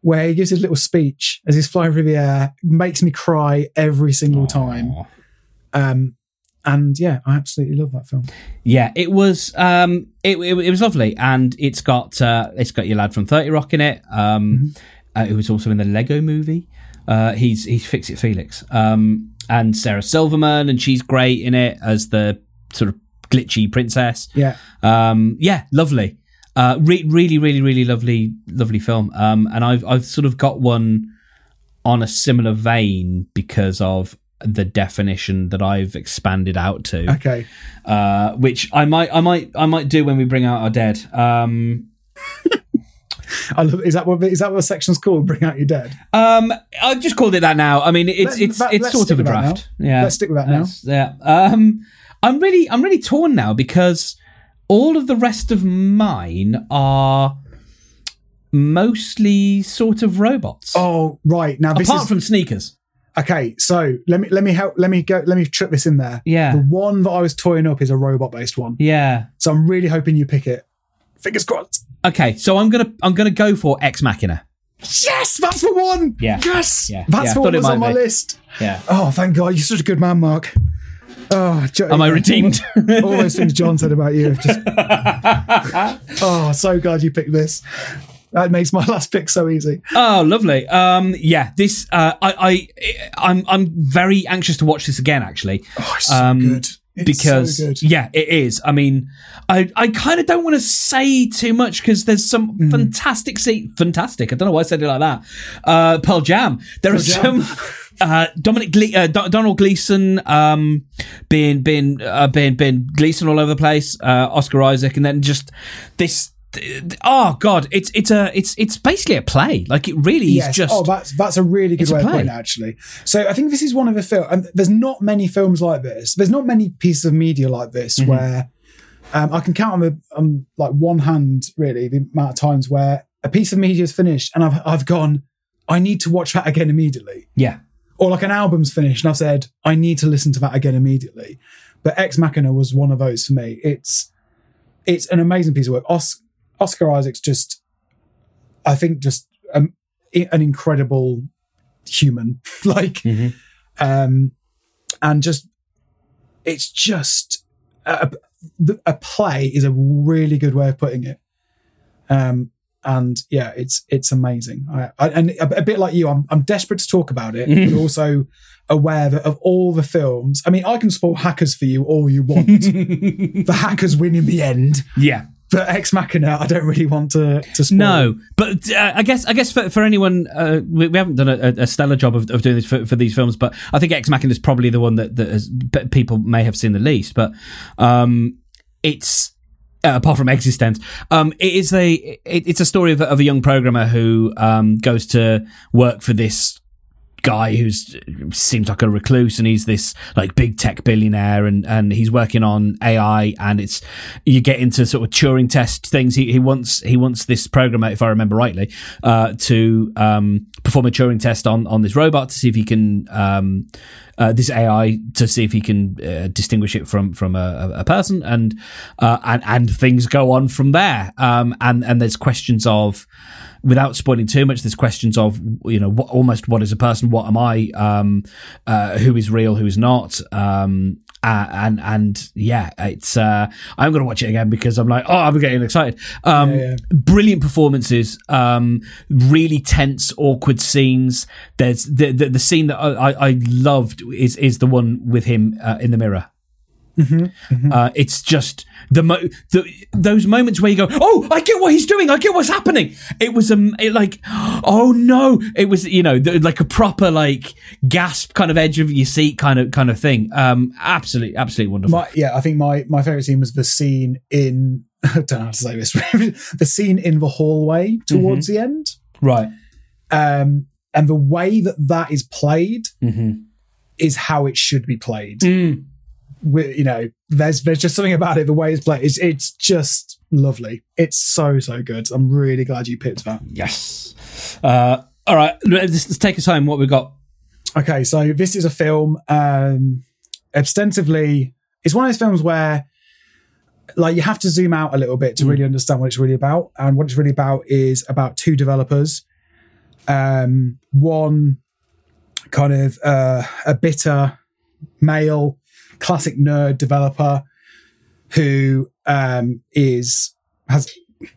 [0.00, 3.68] where he gives his little speech as he's flying through the air makes me cry
[3.76, 4.92] every single time
[5.72, 6.14] um
[6.64, 8.24] and yeah i absolutely love that film
[8.64, 9.52] Yeah, it was.
[9.56, 13.26] Um, it, it, it was lovely, and it's got uh, it's got your lad from
[13.26, 14.02] Thirty Rock in it.
[14.10, 14.72] Um,
[15.16, 16.68] uh, who was also in the Lego Movie.
[17.08, 18.62] Uh, he's he's Fix It Felix.
[18.70, 22.40] Um, and Sarah Silverman, and she's great in it as the
[22.72, 22.94] sort of
[23.30, 24.28] glitchy princess.
[24.34, 26.18] yeah Um, yeah, lovely.
[26.54, 29.10] Uh, re- really, really, really lovely, lovely film.
[29.14, 31.08] Um, and I've I've sort of got one
[31.84, 37.46] on a similar vein because of the definition that I've expanded out to, Okay.
[37.84, 41.00] uh, which I might, I might, I might do when we bring out our dead.
[41.12, 41.88] Um,
[43.56, 45.26] I love, is that what is that what the section's called?
[45.26, 45.96] Bring out your dead.
[46.12, 47.80] um, I've just called it that now.
[47.80, 49.68] I mean, it's Let- it's that- it's sort of a draft.
[49.78, 50.66] Yeah, Let's stick with that now.
[50.82, 51.14] Yeah.
[51.22, 51.80] Um,
[52.22, 54.16] I'm really, I'm really torn now because
[54.68, 57.38] all of the rest of mine are
[58.52, 60.74] mostly sort of robots.
[60.76, 61.58] Oh, right.
[61.60, 62.76] Now this Apart is from sneakers.
[63.18, 63.54] Okay.
[63.58, 64.74] So let me let me help.
[64.76, 65.22] Let me go.
[65.26, 66.22] Let me trip this in there.
[66.24, 66.52] Yeah.
[66.56, 68.76] The one that I was toying up is a robot based one.
[68.78, 69.26] Yeah.
[69.38, 70.66] So I'm really hoping you pick it.
[71.20, 71.86] Fingers crossed.
[72.04, 74.44] Okay, so I'm gonna I'm gonna go for Ex Machina.
[74.80, 76.16] Yes, that's the one.
[76.20, 76.40] Yeah.
[76.44, 76.90] Yes.
[76.90, 77.04] Yeah.
[77.08, 77.94] That's Yeah, the one it that was on my be.
[77.94, 78.40] list.
[78.60, 78.80] Yeah.
[78.88, 79.48] Oh, thank God.
[79.54, 80.52] You're such a good man, Mark.
[81.30, 82.60] Oh, Jo- Am I redeemed?
[82.76, 84.30] All, all those things Jon said about you.
[84.32, 84.58] have Just,
[86.22, 87.62] oh, so glad you picked this.
[88.32, 89.82] That makes my last pick so easy.
[89.94, 90.66] Oh, lovely.
[90.68, 95.22] Um, yeah, this uh, I I I'm I'm very anxious to watch this again.
[95.22, 96.66] Actually, Oh, it's so Um, good.
[96.94, 97.82] It's because so good.
[97.82, 98.60] yeah, it is.
[98.64, 99.08] I mean,
[99.48, 102.70] I I kind of don't want to say too much because there's some Mm.
[102.70, 104.30] fantastic see fantastic.
[104.32, 105.22] I don't know why I said it like that.
[105.64, 106.60] Uh, Pearl Jam.
[106.82, 107.42] There are Jam.
[107.42, 107.56] some.
[108.00, 110.86] Uh, Dominic Gle- uh, Do- Domhnall Gleeson um,
[111.28, 113.98] being being uh, being being Gleeson all over the place.
[114.00, 115.50] Uh, Oscar Isaac, and then just
[115.98, 116.32] this.
[117.04, 117.66] Oh God!
[117.70, 119.64] It's it's a it's it's basically a play.
[119.68, 120.50] Like it really Yes.
[120.50, 120.74] is just.
[120.74, 122.76] oh, that's that's a really good a way of putting it, actually.
[123.04, 124.26] So I think this is one of the film.
[124.30, 126.14] And there's not many films like this.
[126.14, 128.10] There's not many pieces of media like this Mm-hmm.
[128.10, 128.50] where
[129.14, 132.68] um, I can count on the on like one hand really the amount of times
[132.70, 135.22] where a piece of media is finished and I've I've gone.
[135.68, 137.28] I need to watch that again immediately.
[137.36, 137.60] yeah.
[137.98, 140.74] or like an album's finished and I've said, I need to listen to that again
[140.74, 141.38] immediately.
[141.84, 143.60] But Ex Machina was one of those for me.
[143.62, 144.10] It's
[144.86, 145.84] it's an amazing piece of work.
[145.88, 146.20] Os-
[146.62, 147.60] Oscar Isaac's just,
[148.64, 149.74] I think, just um,
[150.14, 151.22] an incredible
[151.86, 152.40] human.
[152.64, 153.34] like, Mhm.
[153.80, 154.32] um,
[155.00, 155.48] and just
[156.44, 157.44] it's just
[157.86, 158.10] a,
[158.68, 161.18] a a play is a really good way of putting it.
[162.08, 162.50] Um,
[162.84, 164.66] and yeah, it's it's amazing.
[164.72, 167.48] I, I, and a, a bit like you, I'm I'm desperate to talk about it,
[167.48, 168.26] but also
[168.68, 170.42] aware that of all the films.
[170.46, 172.46] I mean, I can spoil Hackers for you all you want.
[173.46, 175.26] the Hackers win in the end, yeah.
[175.52, 177.78] But Ex Machina, I don't really want to to spoil.
[177.78, 181.28] No, but uh, I guess I guess for, for anyone, uh, we, we haven't done
[181.28, 183.92] a, a stellar job of, of doing this for, for these films, but I think
[183.92, 185.50] Ex Machina is probably the one that, that has,
[185.90, 187.14] people may have seen the least.
[187.14, 187.32] But
[187.78, 188.38] um,
[188.82, 189.32] it's
[189.84, 190.80] uh, apart from eXistenZ,
[191.10, 194.32] um, it is a it, it's a story of, a- of a young programmer who
[194.38, 196.60] um, goes to work for this
[197.22, 197.96] guy who's
[198.32, 202.42] seems like a recluse and he's this like big tech billionaire and and he's working
[202.42, 203.80] on AI and it's
[204.26, 206.14] you get into sort of Turing test things.
[206.14, 210.86] He, he wants he wants this programmer if I remember rightly uh, to um, perform
[210.86, 213.68] a Turing test on on this robot to see if he can um,
[214.18, 217.84] uh, this AI to see if he can uh, distinguish it from from a, a
[217.84, 218.58] person and
[218.98, 221.12] uh, and and things go on from there.
[221.18, 223.06] Um, and and there's questions of
[223.62, 227.10] without spoiling too much, there's questions of you know what, almost what is a person,
[227.10, 228.24] what am I, um,
[228.66, 233.46] uh, who is real, who is not, um, uh, and and yeah, it's uh,
[233.78, 236.00] I'm gonna watch it again because I'm like, oh, I'm getting excited.
[236.24, 236.76] Um, Yeah, yeah.
[236.90, 241.26] Brilliant performances, um, really tense, awkward scenes.
[241.58, 245.24] There's the the, the scene that I, I, I loved is is the one with
[245.24, 246.31] him uh, in the mirror.
[247.72, 251.72] Uh, it's just the, mo- the those moments where you go, oh, I get what
[251.72, 252.10] he's doing.
[252.10, 252.94] I get what's happening.
[253.20, 257.10] It was um, it like, oh no, it was you know the, like a proper
[257.10, 257.54] like
[257.88, 260.30] gasp kind of edge of your seat kind of kind of thing.
[260.34, 261.98] Um, absolutely, absolutely wonderful.
[261.98, 264.84] My, yeah, I think my my favorite scene was the scene in.
[265.04, 265.92] I don't know how to say this.
[266.58, 268.86] the scene in the hallway towards the end,
[269.20, 269.48] right.
[270.10, 273.42] um, and the way that that is played Mm-hmm.
[273.98, 275.40] is how it should be played.
[275.40, 275.86] Mm.
[276.44, 278.46] You know, there's there's just something about it.
[278.46, 280.82] The way it's played, it's it's just lovely.
[280.96, 282.10] It's so so good.
[282.10, 283.42] I'm really glad you picked that.
[283.46, 284.58] Yes.
[284.62, 285.56] Uh, all right.
[285.64, 286.66] Let's, let's take us home.
[286.66, 287.12] What we got?
[287.76, 289.18] Okay, so this is a film.
[289.28, 290.04] Um,
[290.54, 292.86] ostensibly, it's one of those films where,
[293.96, 296.34] like, you have to zoom out a little bit to really understand what it's really
[296.34, 296.72] about.
[296.76, 299.24] And what it's really about is about two developers.
[300.08, 301.58] Um, one
[302.50, 304.38] kind of uh, a bitter
[305.00, 305.58] male,
[306.02, 307.42] classic nerd developer
[308.30, 310.34] who um, is
[310.68, 310.92] has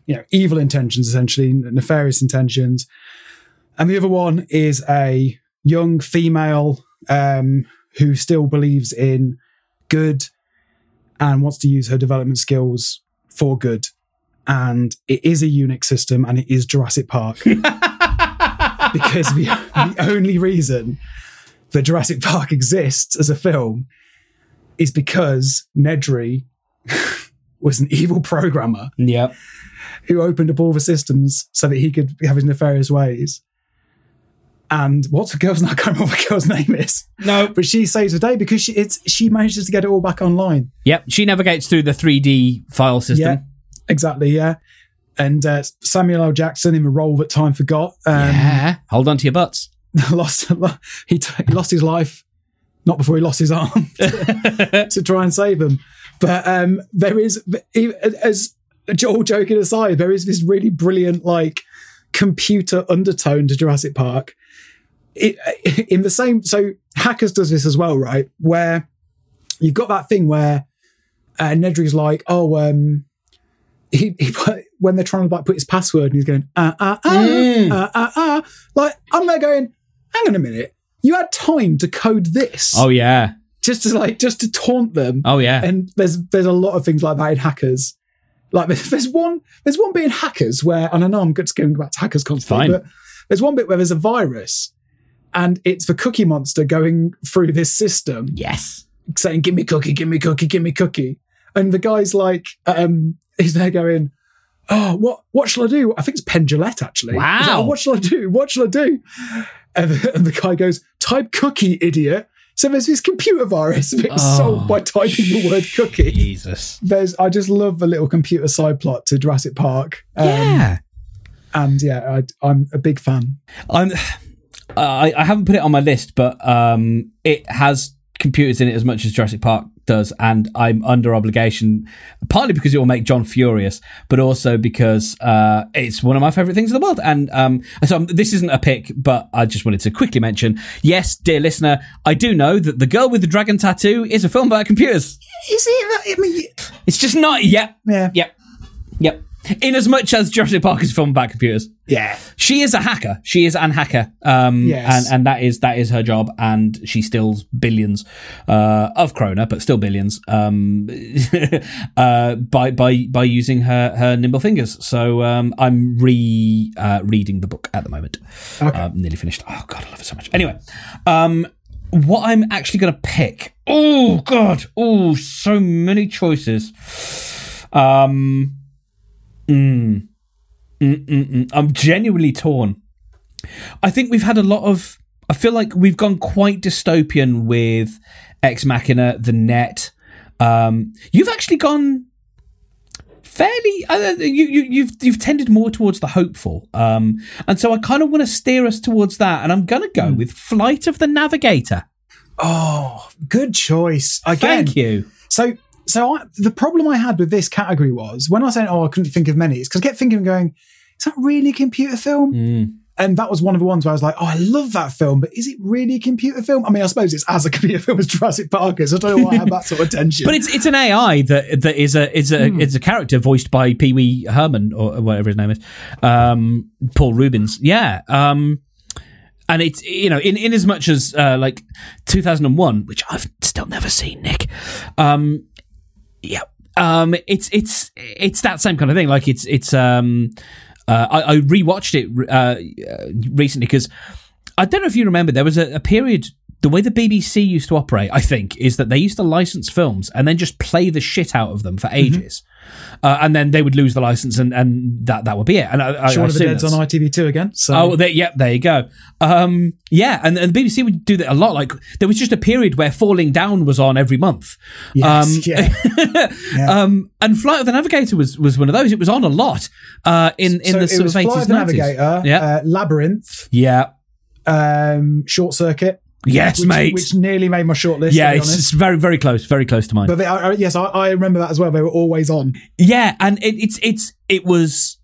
[0.06, 2.86] you know evil intentions, essentially nefarious intentions,
[3.78, 7.64] and the other one is a young female um,
[7.98, 9.38] who still believes in
[9.88, 10.24] good
[11.18, 13.00] and wants to use her development skills
[13.30, 13.86] for good.
[14.46, 17.38] And it is a Unix system and it is Jurassic Park.
[17.44, 20.98] because the, the only reason
[21.72, 23.86] that Jurassic Park exists as a film
[24.78, 26.44] is because Nedry
[27.60, 29.34] was an evil programmer Yep.
[30.08, 33.42] who opened up all the systems so that he could have his nefarious ways.
[34.70, 35.70] And what's the girl's name?
[35.72, 37.06] I can't remember what the girl's name is.
[37.20, 37.48] No.
[37.48, 40.20] But she saves the day because she it's she manages to get it all back
[40.20, 40.72] online.
[40.84, 41.04] Yep.
[41.08, 43.26] She navigates through the 3D file system.
[43.28, 43.38] Yeah,
[43.88, 44.30] exactly.
[44.30, 44.56] Yeah.
[45.18, 46.32] And uh, Samuel L.
[46.32, 47.92] Jackson in the role that time forgot.
[48.06, 48.76] Um, Yeah.
[48.90, 49.70] Hold on to your butts.
[50.12, 50.52] lost
[51.06, 52.22] he, t- he lost his life
[52.86, 55.80] not before he lost his arm to, to try and save him.
[56.20, 57.42] But um there is
[58.22, 58.54] as
[58.94, 61.62] Joel joking aside there is this really brilliant like
[62.12, 64.34] computer undertone to Jurassic Park.
[65.14, 65.36] It,
[65.90, 68.30] in the same so hackers does this as well right?
[68.38, 68.88] Where
[69.60, 70.66] you've got that thing where
[71.38, 73.04] uh, Nedry's like oh um
[73.92, 76.74] he, he put, when they're trying to like put his password and he's going ah
[76.80, 77.70] ah ah Mm.
[77.72, 78.42] ah ah ah.
[78.74, 79.72] Like I'm there going
[80.14, 80.74] hang on a minute
[81.06, 83.32] you had time to code this Oh, yeah.
[83.62, 85.64] just to like just to taunt them Oh, yeah.
[85.64, 87.96] and there's there's a lot of things like that in hackers
[88.52, 91.74] like there's, one there's one bit in hackers where and I know I'm just going
[91.74, 92.72] back to hackers constantly Fine.
[92.72, 92.84] but
[93.28, 94.72] there's one bit where there's a virus
[95.34, 98.86] and it's the cookie monster going through this system yes.
[99.18, 101.18] saying, "Give me cookie, give me cookie, give me cookie,"
[101.54, 104.12] and the guy's like, um, he's there going,
[104.70, 107.14] "Oh, what what shall I do?" I think it's Penn Jillette actually.
[107.14, 107.60] He's like, Wow.
[107.60, 108.30] "Oh, what shall I do?
[108.30, 109.00] What shall I do?
[109.76, 114.08] And the, and the guy goes, "Type cookie, idiot." So there's this computer virus that's
[114.24, 116.10] Oh, solved by typing the word cookie.
[116.10, 116.78] Jesus.
[116.80, 120.04] There's, I just love the little computer side plot to Jurassic Park.
[120.16, 120.78] Um, yeah.
[121.52, 123.36] and yeah, I, I'm a big fan.
[123.68, 123.92] I'm.
[124.76, 127.94] I, I haven't put it on my list, but um, it has
[128.26, 131.88] computers in it as much as Jurassic Park does, and I'm under obligation,
[132.28, 136.32] partly because it will make Jon furious, but also because uh, it's one of my
[136.32, 136.98] favorite things in the world.
[137.02, 140.58] And um, so um, this isn't a pick, but I just wanted to quickly mention.
[140.82, 144.28] Yes, dear listener, I do know that the girl with the dragon tattoo is a
[144.28, 145.18] film about computers.
[145.50, 146.18] Is it?
[146.18, 146.42] I mean,
[146.86, 147.44] It's just not.
[147.44, 148.36] Yep, yeah, yep,
[148.98, 149.22] yep.
[149.60, 152.18] In as much as Jurassic Park is a film about computers yeah.
[152.36, 153.20] she is a hacker.
[153.22, 155.06] She is an hacker, um, Yes.
[155.06, 158.04] and and that is that is her job, and she steals billions
[158.48, 160.88] uh, of krona, but still billions um,
[161.96, 164.84] uh, by by by using her her nimble fingers.
[164.84, 168.18] So um, I'm re uh, reading the book at the moment.
[168.60, 168.78] Okay.
[168.78, 169.44] Um, nearly finished.
[169.48, 170.28] Oh god, I love it so much.
[170.32, 170.58] Anyway,
[171.06, 171.46] um,
[171.90, 173.54] what I'm actually going to pick.
[173.66, 176.72] Oh god, oh so many choices.
[177.72, 178.55] Um.
[179.48, 180.08] Mm,
[180.80, 181.50] Mm-mm-mm.
[181.52, 182.82] I'm genuinely torn.
[183.82, 184.98] I think we've had a lot of.
[185.28, 187.98] I feel like we've gone quite dystopian with
[188.42, 189.90] Ex Machina, the net.
[190.38, 192.06] Um, you've actually gone
[193.22, 193.84] fairly.
[193.88, 197.16] Uh, you, you, you've you've tended more towards the hopeful, um,
[197.46, 199.42] and so I kind of want to steer us towards that.
[199.42, 201.84] And I'm gonna go with Flight of the Navigator.
[202.38, 204.20] Oh, good choice.
[204.26, 205.10] Again, Thank you.
[205.28, 205.54] So,
[205.86, 208.88] so I, the problem I had with this category was when I said, "Oh, I
[208.88, 210.54] couldn't think of many," it's because I kept thinking, going,
[210.98, 212.74] "Is that really a computer film?" Mm.
[212.98, 214.90] And that was one of the ones where I was like, "Oh, I love that
[214.92, 217.50] film, but is it really a computer film?" I mean, I suppose it's as a
[217.56, 218.92] computer film as Jurassic Park is.
[218.92, 220.24] I don't know why I had that sort of tension.
[220.24, 223.50] But it's it's an AI that that is a is a is a character voiced
[223.50, 225.60] by Pee Wee Herman or whatever his name is,
[226.02, 227.58] um, Paul Reubens.
[227.60, 228.60] Yeah, um,
[229.48, 231.62] and it's you know in in as much as uh, like
[232.06, 234.48] 2001, which I've still never seen, Nick.
[234.98, 235.44] Um,
[236.26, 236.42] yeah,
[236.76, 239.08] um, it's it's it's that same kind of thing.
[239.08, 240.34] Like it's it's um,
[240.88, 242.56] uh, I, I rewatched it uh,
[243.34, 243.88] recently because
[244.58, 246.26] I don't know if you remember there was a, a period.
[246.62, 249.68] The way the BBC used to operate, I think, is that they used to license
[249.68, 252.42] films and then just play the shit out of them for ages,
[253.02, 255.68] uh, and then they would lose the license, and, and that that would be it.
[255.70, 257.54] And I, I, Shaun I of the Dead's on ITV2 again.
[257.54, 258.88] So Oh, there, yep, there you go.
[259.20, 261.54] Um, yeah, and, and the BBC would do that a lot.
[261.54, 264.56] Like there was just a period where Falling Down was on every month.
[264.94, 265.42] yes, um,
[266.56, 266.70] yeah.
[266.82, 268.92] Um, and Flight of the Navigator was was one of those.
[268.92, 269.68] It was on a lot
[270.04, 271.78] uh, in in so the sort of Flight eighties, of the nineties.
[271.78, 272.40] Navigator, Yeah.
[272.40, 273.90] uh, Labyrinth, Yeah.
[274.46, 276.02] um, Short Circuit,
[276.34, 276.94] Yes, which, mate.
[276.94, 278.12] which nearly made my shortlist.
[278.12, 280.06] yeah, it's, it's very very close, very close to mine.
[280.08, 281.70] But they, I, I- yes, I, I remember that as well.
[281.70, 282.54] They were always on.
[282.78, 284.98] Yeah, and it, it's it's it was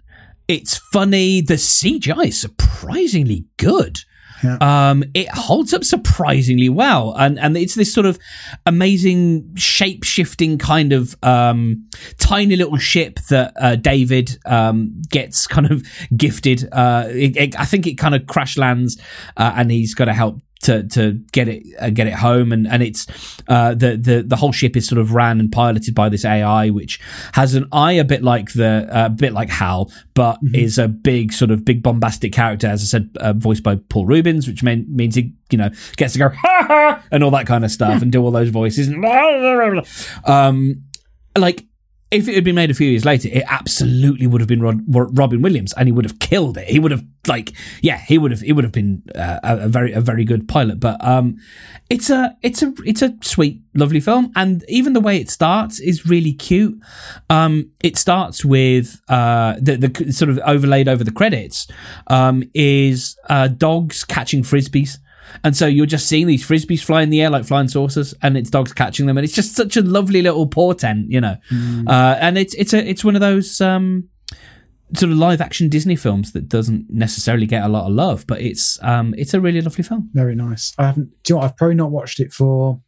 [0.49, 1.41] it's funny.
[1.41, 3.99] The CGI is surprisingly good.
[4.45, 4.57] Yeah.
[4.91, 8.19] Um, it holds up surprisingly well, and and it's this sort of
[8.67, 15.71] amazing shape shifting kind of um, tiny little ship that uh, David um, gets kind
[15.71, 15.85] of
[16.17, 16.69] gifted.
[16.73, 19.01] Uh, it, it- I think it kind of crash lands,
[19.37, 22.67] uh, and he's got to help to to get it uh, get it home, and
[22.67, 23.07] and it's
[23.49, 26.71] uh, the the the whole ship is sort of ran and piloted by this AI,
[26.71, 27.01] which
[27.35, 30.89] has an eye a bit like the a uh, bit like Hal, but is a
[30.89, 34.63] big sort of big bombastic character, as I said, uh, voiced by Paul Reubens, which
[34.63, 37.71] mean, means he you know gets to go ha ha and all that kind of
[37.71, 38.89] stuff and do all those voices.
[40.25, 40.85] um,
[41.37, 41.65] like
[42.13, 44.83] if it had been made a few years later, it absolutely would have been Rod,
[44.87, 46.69] Robin Williams, and he would have killed it.
[46.69, 48.41] He would have like, yeah, he would have.
[48.41, 50.79] He would have been uh, a, a, very, a very good pilot.
[50.79, 51.39] But um,
[51.89, 55.81] it's a, it's a, it's a sweet, lovely film, and even the way it starts
[55.81, 56.79] is really cute.
[57.31, 61.67] Um, it starts with uh, the, the sort of overlaid over the credits
[62.09, 64.99] um, is uh, dogs catching frisbees.
[65.45, 68.37] And so you're just seeing these frisbees fly in the air like flying saucers, and
[68.37, 71.37] it's dogs catching them, and it's just such a lovely little portent, you know.
[71.51, 71.89] Mm.
[71.89, 74.09] Uh, and it's it's a it's one of those um,
[74.95, 78.41] sort of live action Disney films that doesn't necessarily get a lot of love, but
[78.41, 80.11] it's um, it's a really lovely film.
[80.13, 80.75] Very nice.
[80.79, 81.11] I haven't.
[81.23, 81.45] Do you know what?
[81.47, 82.81] I've probably not watched it for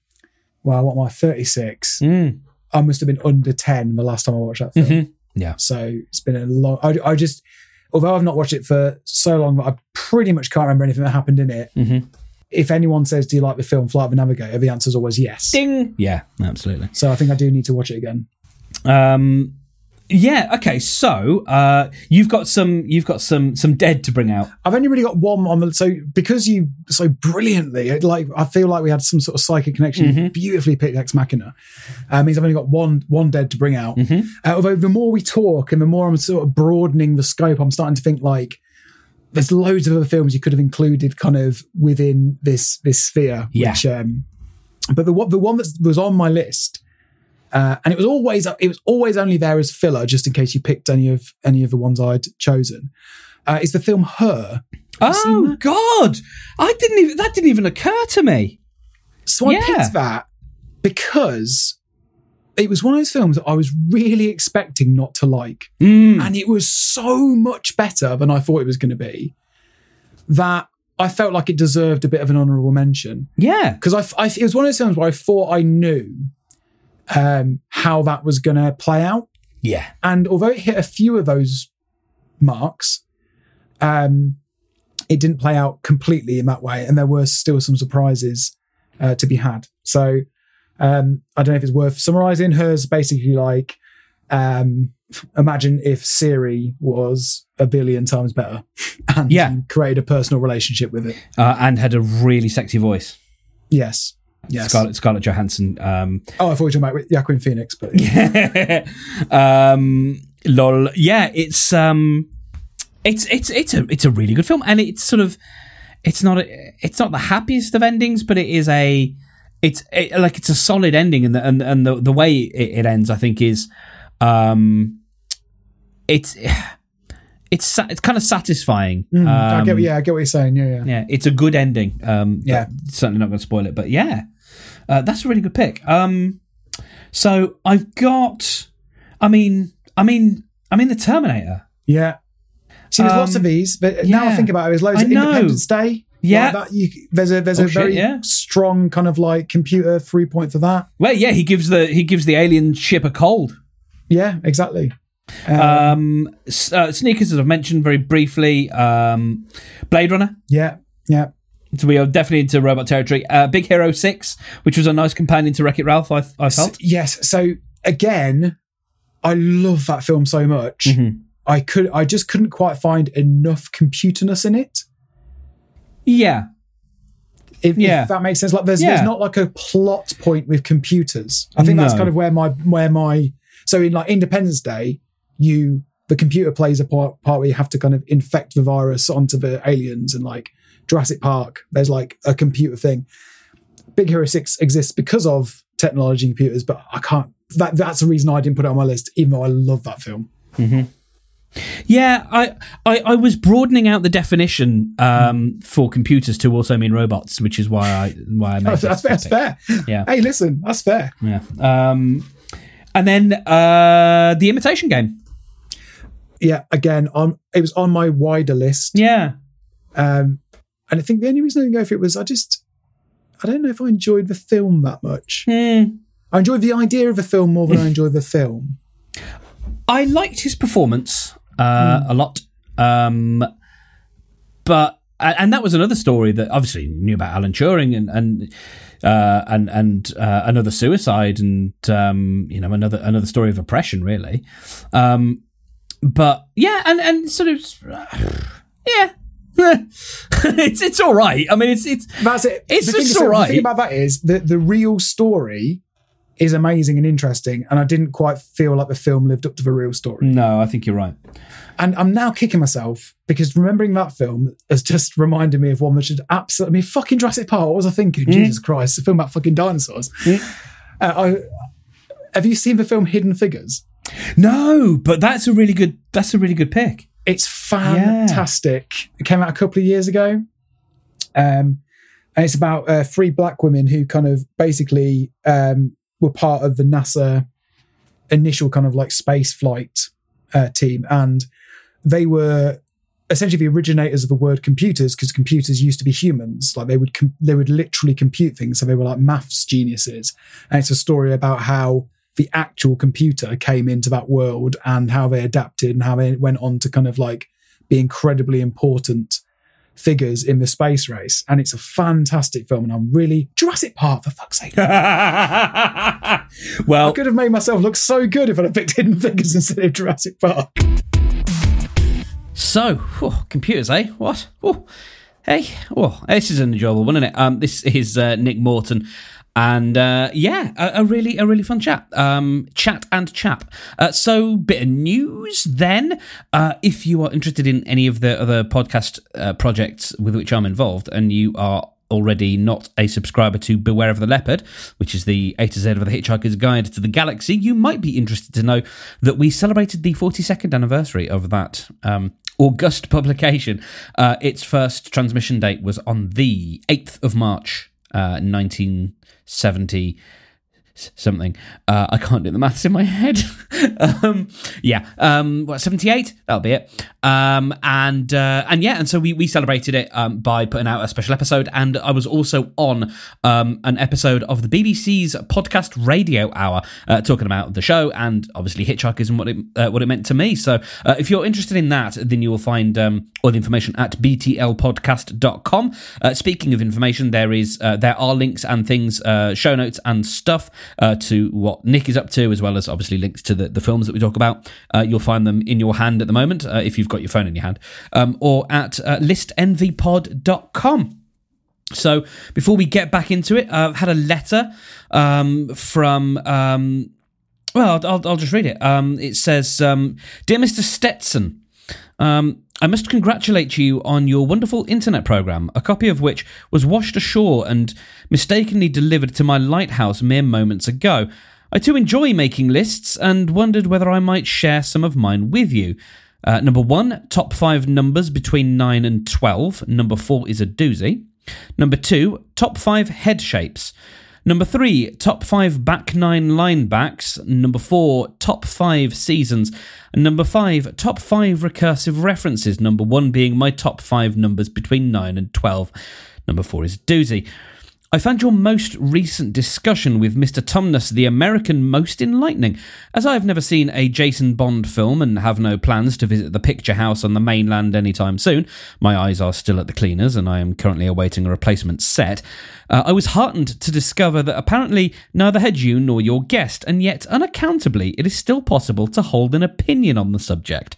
[0.62, 1.08] well, what am I?
[1.08, 2.00] Thirty six.
[2.00, 2.40] Mm.
[2.72, 4.86] I must have been under ten the last time I watched that film.
[4.86, 5.40] Mm-hmm.
[5.40, 5.54] Yeah.
[5.56, 6.78] So it's been a long.
[6.82, 7.42] I, I just
[7.92, 11.10] although I've not watched it for so long, I pretty much can't remember anything that
[11.10, 11.70] happened in it.
[11.76, 12.06] Mm-hmm
[12.50, 14.96] if anyone says, "Do you like the film Flight of the Navigator?" the answer is
[14.96, 15.50] always yes.
[15.50, 15.94] Ding.
[15.98, 16.88] Yeah, absolutely.
[16.92, 18.26] So I think I do need to watch it again.
[18.84, 19.54] Um,
[20.10, 20.50] yeah.
[20.54, 20.78] Okay.
[20.78, 24.48] So uh, you've got some you've got some some dead to bring out.
[24.64, 28.68] I've only really got one on the so because you so brilliantly like I feel
[28.68, 30.06] like we had some sort of psychic connection.
[30.06, 30.28] Mm-hmm.
[30.28, 31.54] Beautifully picked Ex Machina.
[32.10, 33.96] Uh, means I've only got one one dead to bring out.
[33.96, 34.28] Mm-hmm.
[34.44, 37.58] Uh, although the more we talk and the more I'm sort of broadening the scope,
[37.58, 38.60] I'm starting to think like
[39.34, 43.48] there's loads of other films you could have included kind of within this this sphere.
[43.52, 43.72] Yeah.
[43.72, 44.24] Which, um,
[44.94, 46.82] but the the one that was on my list,
[47.52, 50.54] uh, and it was always it was always only there as filler, just in case
[50.54, 52.90] you picked any of any of the ones I'd chosen.
[53.46, 54.62] Uh, is the film Her?
[55.00, 56.16] Oh God,
[56.58, 58.60] I didn't even that didn't even occur to me.
[59.26, 59.66] So I yeah.
[59.66, 60.26] picked that
[60.82, 61.78] because
[62.56, 65.66] it was one of those films that I was really expecting not to like.
[65.80, 66.20] Mm.
[66.20, 69.34] And it was so much better than I thought it was going to be
[70.28, 73.28] that I felt like it deserved a bit of an honorable mention.
[73.36, 73.72] Yeah.
[73.72, 76.14] Because I, I, it was one of those films where I thought I knew
[77.14, 79.28] um, how that was going to play out.
[79.60, 79.86] Yeah.
[80.02, 81.70] And although it hit a few of those
[82.38, 83.02] marks,
[83.80, 84.36] um,
[85.08, 86.86] it didn't play out completely in that way.
[86.86, 88.56] And there were still some surprises
[89.00, 89.66] uh, to be had.
[89.82, 90.20] So
[90.80, 92.52] um, I don't know if it's worth summarizing.
[92.52, 93.76] Hers basically like
[94.30, 94.92] um,
[95.36, 98.64] imagine if Siri was a billion times better
[99.16, 99.56] and yeah.
[99.68, 101.16] created a personal relationship with it.
[101.38, 103.16] Uh, and had a really sexy voice.
[103.70, 104.14] Yes.
[104.48, 104.68] Yes.
[104.68, 105.78] Scarlett, Scarlett Johansson.
[105.80, 107.92] Um, oh, I thought you were talking about Joaquin Phoenix, but
[109.32, 110.90] um, lol.
[110.94, 112.28] Yeah, it's um,
[113.04, 115.38] it's it's it's a it's a really good film, and it's sort of
[116.02, 119.14] it's not a, it's not the happiest of endings, but it is a
[119.62, 122.78] it's it, like it's a solid ending, and the, and and the the way it,
[122.80, 123.68] it ends, I think, is
[124.20, 125.00] um,
[126.08, 126.36] it's
[127.50, 129.06] it's it's kind of satisfying.
[129.12, 130.56] Mm, um, I get, yeah, I get what you're saying.
[130.56, 131.04] Yeah, yeah, yeah.
[131.08, 132.00] It's a good ending.
[132.02, 134.22] Um, yeah, certainly not going to spoil it, but yeah,
[134.88, 135.86] uh, that's a really good pick.
[135.86, 136.40] Um,
[137.12, 138.68] so I've got,
[139.20, 141.66] I mean, I mean, I mean, the Terminator.
[141.86, 142.16] Yeah.
[142.90, 144.18] See, there's um, lots of um, these, but yeah.
[144.18, 145.22] now I think about it, there's loads I of know.
[145.28, 146.03] Independence Day.
[146.24, 148.18] Yeah, like that you, there's a there's oh, a very yeah.
[148.22, 150.88] strong kind of like computer three point for that.
[150.98, 153.60] Well, yeah, he gives the he gives the alien ship a cold.
[154.08, 154.90] Yeah, exactly.
[155.46, 156.28] Um, um
[156.72, 158.70] uh, sneakers, as I've mentioned very briefly.
[158.70, 159.46] Um,
[159.90, 160.34] Blade Runner.
[160.48, 161.28] Yeah, yeah.
[161.76, 163.26] So we are definitely into robot territory.
[163.26, 166.10] Uh, Big Hero Six, which was a nice companion to Wreck It Ralph.
[166.10, 166.78] I, I felt.
[166.80, 167.28] yes.
[167.28, 167.52] So
[167.84, 168.56] again,
[169.22, 170.86] I love that film so much.
[170.86, 171.18] Mm-hmm.
[171.46, 174.84] I could, I just couldn't quite find enough computerness in it.
[176.04, 176.44] Yeah.
[177.62, 178.02] If, yeah.
[178.02, 178.52] if that makes sense.
[178.52, 178.96] Like there's Yeah.
[178.96, 181.48] there's not like a plot point with computers.
[181.56, 183.32] I think that's kind of where my where my
[183.66, 185.00] so in like Independence Day,
[185.38, 188.62] you the computer plays a part, part where you have to kind of infect the
[188.62, 190.50] virus onto the aliens and like
[190.86, 193.06] Jurassic Park, there's like a computer thing.
[193.96, 198.06] Big Hero 6 exists because of technology and computers, but I can't that that's the
[198.06, 200.28] reason I didn't put it on my list, even though I love that film.
[200.56, 200.82] Mm-hmm.
[201.86, 206.92] Yeah, I, I, I was broadening out the definition um, for computers to also mean
[206.92, 209.58] robots, which is why I why I made That's, that's, fair, that's topic.
[209.60, 209.84] fair.
[209.86, 210.04] Yeah.
[210.06, 211.12] Hey, listen, that's fair.
[211.20, 211.40] Yeah.
[211.60, 212.24] Um,
[212.94, 215.20] and then uh, the imitation game.
[216.40, 218.92] Yeah, again, on it was on my wider list.
[218.98, 219.32] Yeah.
[219.96, 220.40] Um,
[220.90, 222.64] and I think the only reason I didn't go for it was I just
[223.42, 225.44] I don't know if I enjoyed the film that much.
[225.48, 225.96] Hmm.
[226.32, 228.78] I enjoyed the idea of the film more than I enjoyed the film.
[229.86, 232.40] I liked his performance uh, a lot,
[232.78, 233.44] um,
[234.64, 238.52] but and, that was another story that obviously knew about Alan Turing and and
[239.02, 244.02] uh, and and uh, another suicide and um, you know another another story of oppression
[244.02, 244.44] really.
[244.92, 245.42] Um,
[246.02, 247.60] but yeah, and and sort of
[248.86, 249.12] yeah.
[249.56, 251.46] it's it's all right.
[251.48, 252.64] I mean, it's it's That's it.
[252.68, 255.83] It's the thing, just so all The thing about that is that the real story
[256.38, 259.62] is amazing and interesting, and I didn't quite feel like the film lived up to
[259.62, 260.26] the real story.
[260.26, 261.14] no, I think you're right.
[261.78, 265.94] And I'm now kicking myself because remembering that film has just reminded me of one
[265.96, 266.72] that should absolutely.
[266.72, 267.66] I mean, fucking Jurassic Park.
[267.66, 268.30] What was I thinking?
[268.30, 270.10] Jesus Christ, a film about fucking dinosaurs.
[270.26, 270.40] Uh,
[271.00, 271.36] I,
[272.34, 273.84] have you seen the film Hidden Figures?
[274.36, 275.98] No, but that's a really good.
[276.12, 277.08] That's a really good pick.
[277.26, 278.92] It's fantastic.
[279.18, 280.42] It came out a couple of years ago.
[281.34, 281.80] Um,
[282.36, 286.76] and it's about uh, three black women who kind of basically um, were part of
[286.76, 287.46] the NASA
[288.30, 290.08] initial kind of like space flight
[290.52, 291.06] uh, team.
[291.10, 291.44] And
[292.04, 292.80] they were
[293.30, 296.74] essentially the originators of the word computers because computers used to be humans.
[296.76, 298.78] Like they would, com- they would literally compute things.
[298.78, 300.34] So they were like maths geniuses.
[300.70, 305.28] And it's a story about how the actual computer came into that world and how
[305.28, 307.46] they adapted and how they went on to kind of like
[307.88, 309.40] be incredibly important
[309.96, 311.44] figures in the space race.
[311.48, 312.84] And it's a fantastic film.
[312.84, 314.74] And I'm really Jurassic Park for fuck's sake.
[316.86, 319.54] Well, I could have made myself look so good if I'd have picked Hidden Figures
[319.54, 320.70] instead of Jurassic Park.
[322.52, 324.08] So, whew, computers, eh?
[324.18, 324.48] What?
[324.62, 324.86] Oh,
[325.42, 325.66] hey,
[325.96, 327.38] oh, this is an enjoyable one, isn't it?
[327.38, 329.06] Um, this is uh, Nick Moreton,
[329.56, 332.06] and uh, yeah, a, a really, a really fun chat.
[332.12, 333.70] Um, chat and chap.
[333.98, 336.20] Uh, so, bit of news then.
[336.52, 340.52] Uh, if you are interested in any of the other podcast uh, projects with which
[340.52, 344.62] I'm involved, and you are already not a subscriber to Beware of the Leopard,
[344.98, 348.00] which is the A to Z of the Hitchhiker's Guide to the Galaxy, you might
[348.00, 348.82] be interested to know
[349.20, 353.82] that we celebrated the 42nd anniversary of that um, august publication.
[354.16, 360.16] Uh, its first transmission date was on the 8th of March, Uh, 1970
[360.94, 361.56] something.
[361.88, 363.38] Uh, I can't do the maths in my head.
[364.22, 364.48] um,
[364.82, 366.34] yeah, um, what seventy eight?
[366.46, 367.06] That'll be it.
[367.22, 371.02] Um, and uh, and yeah, and so we we celebrated it um, by putting out
[371.02, 375.94] a special episode, and I was also on um, an episode of the BBC's podcast
[375.96, 380.02] Radio Hour uh, talking about the show and obviously hitchhikers and what it uh, what
[380.02, 380.54] it meant to me.
[380.54, 383.94] So uh, if you're interested in that, then you will find um, all the information
[383.96, 385.92] at btlpodcast.com.
[386.22, 389.98] Uh, speaking of information, there is uh, there are links and things, uh, show notes
[390.04, 393.54] and stuff uh, to what Nick is up to, as well as obviously links to
[393.54, 394.70] the, the films that we talk about.
[394.94, 397.28] Uh, you'll find them in your hand at the moment uh, if you've got your
[397.28, 397.78] phone in your hand,
[398.12, 401.20] um, or at uh, listenvpod.com.
[401.92, 402.24] So
[402.54, 404.72] before we get back into it, I've had a letter
[405.10, 406.38] um, from.
[406.38, 407.10] Um,
[407.74, 408.80] well, I'll, I'll, I'll just read it.
[408.80, 410.16] Um, it says, um,
[410.46, 410.80] "Dear Mr.
[410.80, 411.60] Stetson,
[412.18, 416.84] um, I must congratulate you on your wonderful internet program, a copy of which was
[416.84, 417.94] washed ashore and
[418.30, 421.28] mistakenly delivered to my lighthouse mere moments ago.
[421.72, 425.72] I too enjoy making lists and wondered whether I might share some of mine with
[425.72, 425.96] you.
[426.44, 429.88] Uh, number one, top five numbers between 9 and 12.
[429.88, 431.24] Number four is a doozy.
[431.78, 433.92] Number two, top five head shapes.
[434.46, 437.42] Number three, top five back nine linebacks.
[437.46, 439.72] Number four, top five seasons.
[440.14, 442.78] Number five, top five recursive references.
[442.78, 445.90] Number one being my top five numbers between 9 and 12.
[446.46, 447.48] Number four is doozy.
[448.14, 450.62] I found your most recent discussion with Mr.
[450.62, 452.78] Tumnus the American most enlightening,
[453.12, 456.52] as I have never seen a Jason Bond film and have no plans to visit
[456.52, 458.68] the picture house on the mainland anytime soon.
[459.00, 462.40] My eyes are still at the cleaners, and I am currently awaiting a replacement set.
[462.90, 467.02] Uh, I was heartened to discover that apparently neither had you nor your guest, and
[467.02, 470.96] yet unaccountably it is still possible to hold an opinion on the subject.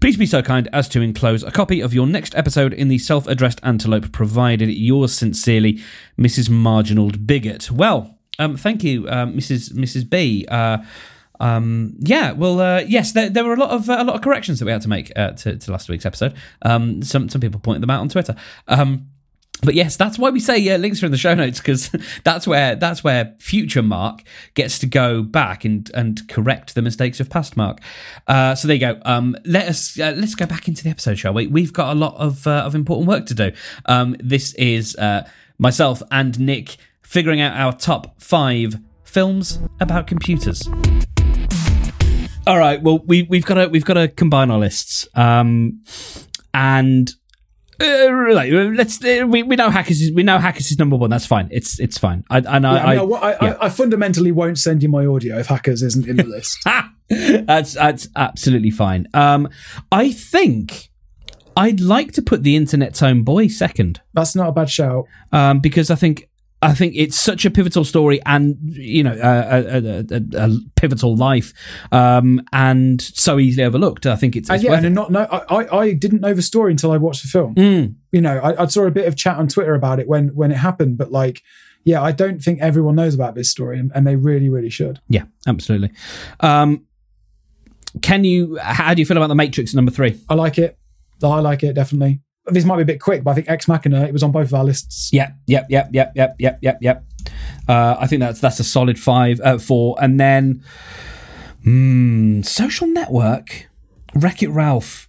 [0.00, 2.98] Please be so kind as to enclose a copy of your next episode in the
[2.98, 4.68] self addressed envelope provided.
[4.68, 5.80] Yours sincerely,
[6.18, 6.50] Mrs.
[6.50, 7.70] Marginal Bigot.
[7.70, 9.72] Well, um, thank you, uh, Mrs.
[9.72, 10.08] Mrs.
[10.08, 10.46] B.
[10.48, 10.78] Uh,
[11.40, 14.22] um, yeah, well, uh, yes, there, there were a lot of uh, a lot of
[14.22, 16.34] corrections that we had to make uh, to, to last week's episode.
[16.62, 18.34] Um, some some people pointed them out on Twitter.
[18.66, 19.08] Um,
[19.62, 21.90] but yes, that's why we say uh, links are in the show notes because
[22.24, 24.22] that's where that's where future Mark
[24.54, 27.80] gets to go back and and correct the mistakes of past Mark.
[28.26, 29.00] Uh, so there you go.
[29.04, 31.46] Um, let us uh, let's go back into the episode, shall we?
[31.46, 33.52] We've got a lot of uh, of important work to do.
[33.86, 35.28] Um, this is uh,
[35.58, 40.68] myself and Nick figuring out our top five films about computers.
[42.46, 42.82] All right.
[42.82, 45.06] Well, we we've got to we've got to combine our lists.
[45.14, 45.82] Um,
[46.54, 47.12] and
[47.80, 51.10] uh, like, let's uh, we, we know hackers is we know hackers is number one.
[51.10, 51.48] That's fine.
[51.52, 52.24] It's it's fine.
[52.30, 52.74] I know.
[52.74, 53.56] Yeah, I, I, I, I, yeah.
[53.60, 56.58] I, I fundamentally won't send you my audio if Hackers isn't in the list.
[57.46, 59.06] that's that's absolutely fine.
[59.14, 59.48] Um,
[59.92, 60.90] I think
[61.56, 65.06] I'd like to put the Internet's Own Boy second That's not a bad shout.
[65.32, 66.28] um, because I think
[66.60, 71.14] I think it's such a pivotal story and you know a, a, a, a, pivotal
[71.14, 71.52] life
[71.92, 74.06] um, and so easily overlooked.
[74.06, 75.26] I think it's, it's yeah, and not know.
[75.30, 77.54] I, I, I didn't know the story until I watched the film.
[77.54, 77.94] Mm.
[78.10, 80.50] You know, I, I saw a bit of chat on Twitter about it when when
[80.50, 81.42] it happened, but like,
[81.84, 85.00] yeah, I don't think everyone knows about this story, and, and they really, really should.
[85.08, 85.92] Yeah, absolutely.
[86.40, 86.86] Um,
[88.02, 88.58] can you?
[88.60, 90.20] How do you feel about the Matrix number three?
[90.28, 90.76] I like it.
[91.22, 92.20] I like it definitely.
[92.50, 94.04] This might be a bit quick, but I think Ex Machina.
[94.04, 95.10] It was on both of our lists.
[95.12, 97.04] Yep, yep, yep, yep, yep, yep, yep, yep.
[97.68, 100.62] Uh, I think that's that's a solid five, uh, four, and then
[101.64, 103.68] hmm, Social Network,
[104.14, 105.08] Wreck It Ralph.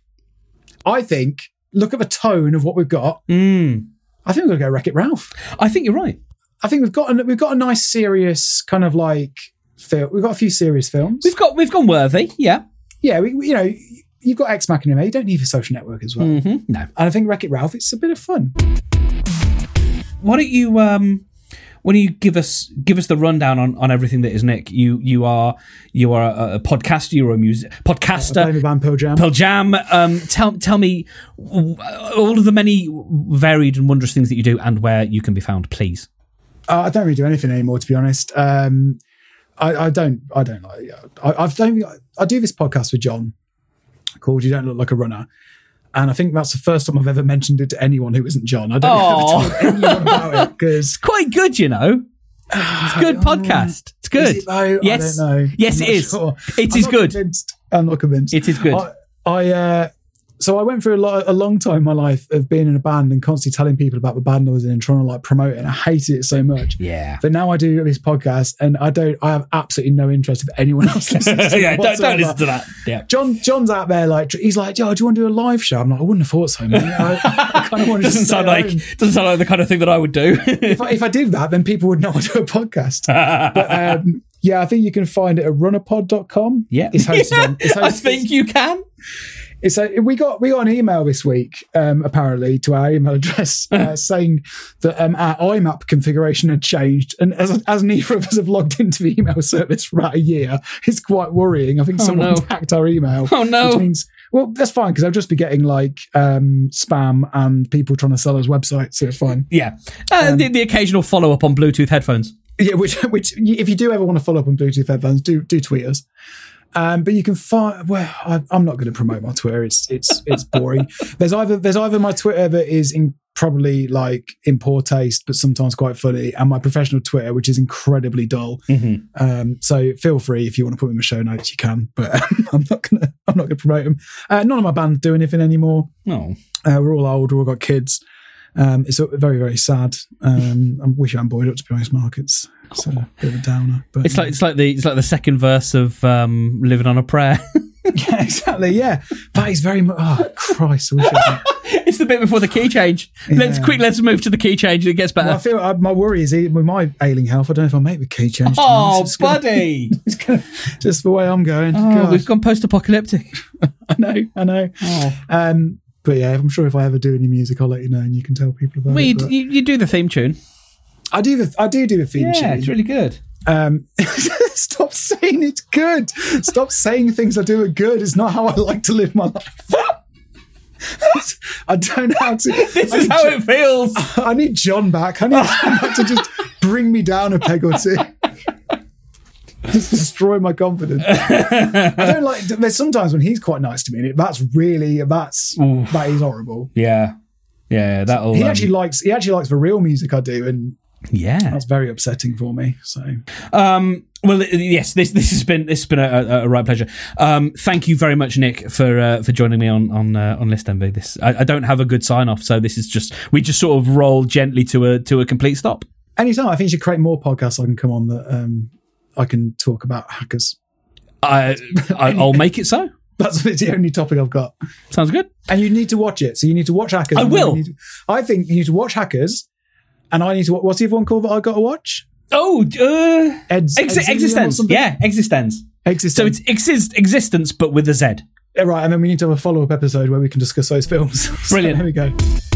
[0.85, 1.43] I think.
[1.71, 3.21] Look at the tone of what we've got.
[3.27, 3.89] Mm.
[4.25, 5.31] I think we're gonna go Wreck It Ralph.
[5.59, 6.19] I think you're right.
[6.63, 9.37] I think we've got a, we've got a nice serious kind of like
[9.77, 10.09] film.
[10.11, 11.21] We've got a few serious films.
[11.23, 12.31] We've got we've gone worthy.
[12.39, 12.63] Yeah.
[13.03, 13.71] yeah, we, we- you know,
[14.21, 14.95] you've got Ex Machina.
[14.95, 15.05] there.
[15.05, 16.27] You don't need a social network as well.
[16.27, 16.81] hmm No.
[16.81, 17.75] And I think Wreck It Ralph.
[17.75, 18.53] It's a bit of fun.
[20.21, 21.25] Why don't you um
[21.81, 24.69] why don't you give us give us the rundown on, on everything that is Nick?
[24.69, 25.55] You you are
[25.93, 28.53] you are a, a podcaster, you're a music podcaster.
[28.53, 29.15] With band Pearl Jam.
[29.15, 29.73] Pearl Jam.
[29.91, 31.05] Um, tell tell me
[31.37, 32.89] all of the many
[33.29, 36.09] varied and wondrous things that you do and where you can be found, please.
[36.67, 38.31] Uh, I don't really do anything anymore, to be honest.
[38.35, 38.99] Um,
[39.57, 40.21] I, I don't.
[40.35, 40.89] I don't like.
[41.23, 41.81] I, I've don't.
[42.17, 43.33] I do this podcast with Jon
[44.19, 45.27] called "You Don't Look Like a Runner,"
[45.93, 48.45] and I think that's the first time I've ever mentioned it to anyone who isn't
[48.45, 48.71] Jon.
[48.71, 52.03] I don't ever tell anyone about it because Quite good, you know.
[52.51, 53.93] It's a good podcast.
[53.99, 54.37] It's good.
[54.37, 54.83] Is it?
[54.83, 55.19] Yes.
[55.19, 55.49] I don't know.
[55.57, 56.09] Yes, I'm it is.
[56.09, 56.35] sure.
[56.57, 57.11] It I'm is good.
[57.11, 57.53] Convinced.
[57.71, 58.33] I'm not convinced.
[58.33, 58.73] It is good.
[58.73, 58.93] I,
[59.25, 59.89] I uh,
[60.41, 62.75] so I went through a, lot, a long time in my life of being in
[62.75, 65.03] a band and constantly telling people about the band I was in and trying to
[65.03, 65.57] like promote it.
[65.57, 66.77] And I hated it so much.
[66.79, 67.17] yeah.
[67.21, 69.17] But now I do this podcast, and I don't.
[69.21, 71.51] I have absolutely no interest if anyone else listens.
[71.51, 72.65] To yeah, don't, don't listen to that.
[72.87, 73.03] Yeah.
[73.03, 75.63] Jon, Jon's out there like he's like, "Yo, do you want to do a live
[75.63, 76.83] show?" I'm like, "I wouldn't have thought so, man.
[76.83, 78.79] I, I kind of want to Doesn't sound like home.
[78.97, 80.37] doesn't sound like the kind of thing that I would do.
[80.47, 83.07] If I, if I did that, then people would know I do a podcast.
[83.53, 86.67] but um, yeah, I think you can find it at runnerpod.com.
[86.69, 86.89] yeah.
[86.93, 87.57] it's hosted on.
[87.59, 88.83] It's hosted, I think you can.
[89.61, 93.13] It's a, we got we got an email this week, um, apparently to our email
[93.15, 94.43] address, uh, saying
[94.81, 98.79] that um, our IMAP configuration had changed, and as as neither of us have logged
[98.79, 101.79] into the email service for about a year, it's quite worrying.
[101.79, 102.47] I think Oh, someone's no.
[102.47, 103.27] hacked our email.
[103.31, 103.69] Oh no.
[103.71, 107.95] Which means, well, that's fine because I'll just be getting like um, spam and people
[107.97, 109.45] trying to sell us websites, so it's fine.
[109.51, 109.75] Yeah.
[110.11, 112.33] Uh, Um, the, the occasional follow up on Bluetooth headphones.
[112.59, 115.41] Yeah, which which if you do ever want to follow up on Bluetooth headphones, do
[115.41, 116.05] do tweet us.
[116.75, 117.87] Um, but you can find.
[117.87, 119.63] Well, I, I'm not going to promote my Twitter.
[119.63, 120.87] It's it's it's boring.
[121.17, 125.35] there's either there's either my Twitter that is in probably like in poor taste, but
[125.35, 128.59] sometimes quite funny, and my professional Twitter, which is incredibly dull.
[128.69, 129.05] Mm-hmm.
[129.23, 131.57] Um, so feel free if you want to put them in the show notes, you
[131.57, 131.89] can.
[131.95, 132.21] But
[132.53, 133.97] I'm not gonna I'm not gonna promote them.
[134.29, 135.89] Uh, none of my bands do anything anymore.
[136.07, 136.35] Oh.
[136.65, 137.31] Uh, we're all old.
[137.31, 138.03] We've all got kids.
[138.55, 139.95] Um, it's very, very sad.
[140.21, 142.17] Um, I wish I hadn't buoyed up to be honest, Mark.
[142.17, 143.85] It's, it's a bit of a downer.
[143.91, 146.97] But It's like it's like the it's like the second verse of um, "Living on
[146.97, 147.39] a Prayer."
[147.95, 148.69] yeah, exactly.
[148.69, 149.01] Yeah,
[149.33, 149.97] that is very much.
[149.99, 150.93] Oh Christ!
[150.93, 151.87] I wish I hadn't.
[151.87, 153.11] it's the bit before the key change.
[153.29, 153.63] Let's Yeah.
[153.65, 153.79] quick.
[153.79, 154.85] Let's move to the key change.
[154.87, 157.49] It gets Well, I feel uh, my worry is with my ailing health.
[157.49, 158.55] I don't know if I'll make the key change.
[158.59, 159.01] oh.
[159.01, 159.91] It's gonna- buddy!
[160.05, 160.43] it's gonna-
[160.79, 161.75] just the way I'm going.
[161.75, 163.27] Oh, God, we've gone post-apocalyptic.
[163.89, 164.15] I know.
[164.35, 164.69] I know.
[164.81, 165.19] Oh.
[165.29, 167.99] Um, but yeah, I'm sure if I ever do any music, I'll let you know,
[167.99, 169.17] and you can tell people about Well, it.
[169.19, 170.37] but you, you do the theme tune.
[171.11, 172.59] I do the I do do the theme Yeah, tune.
[172.59, 173.17] it's really good.
[173.47, 173.87] Um,
[174.53, 176.09] stop saying it's good.
[176.43, 178.01] Stop saying things I do are good.
[178.01, 179.73] It's not how I like to live my life.
[181.67, 182.51] I don't know how to.
[182.73, 183.93] This I is how it feels.
[184.17, 185.21] I need Jon back.
[185.21, 186.29] I need Jon back to just
[186.61, 187.95] bring me down a peg or two.
[189.65, 191.03] Just destroy my confidence.
[191.05, 192.41] I don't like.
[192.43, 195.91] There's sometimes when he's quite nice to me, and it, that's really that's Oof.
[195.91, 196.71] that is horrible.
[196.75, 197.15] Yeah,
[197.69, 198.03] yeah.
[198.05, 198.33] That'll.
[198.33, 200.75] He um, actually likes he actually likes the real music I do, and
[201.11, 201.39] yeah.
[201.39, 202.75] that's very upsetting for me.
[202.83, 203.01] So
[203.53, 206.87] Um, well, yes, this this has been this has been a, a, right pleasure.
[207.17, 210.49] Um, thank you very much, Nick, for uh, for joining me on on uh, on
[210.49, 210.91] List Envy.
[210.91, 213.59] This I, I don't have a good sign off, so this is just we just
[213.59, 215.85] sort of roll gently to a to a complete stop.
[216.17, 218.69] anytime I think you should create more podcasts I can come on that um,
[219.15, 220.57] I can talk about hackers.
[221.23, 221.57] I,
[221.97, 222.89] I I'll make it so.
[223.19, 224.55] That's the only topic I've got.
[224.91, 225.29] Sounds good.
[225.49, 226.37] And you need to watch it.
[226.37, 227.17] So you need to watch Hackers.
[227.17, 227.55] I will.
[227.55, 227.73] to-
[228.07, 229.48] I think you need to watch Hackers,
[230.11, 230.53] and I need to.
[230.53, 232.07] What's the other one called that I got to watch?
[232.31, 234.69] Oh, uh, Ed's, ex- eXistenZ.
[234.69, 235.53] Yeah, eXistenZ.
[235.85, 236.11] eXistenZ.
[236.11, 238.17] So it's exist existence, but with a Z.
[238.55, 240.39] Yeah, right, and then we need to have a follow up episode where we can
[240.39, 241.29] discuss those films.
[241.47, 241.77] So Brilliant.
[241.77, 242.48] there we go.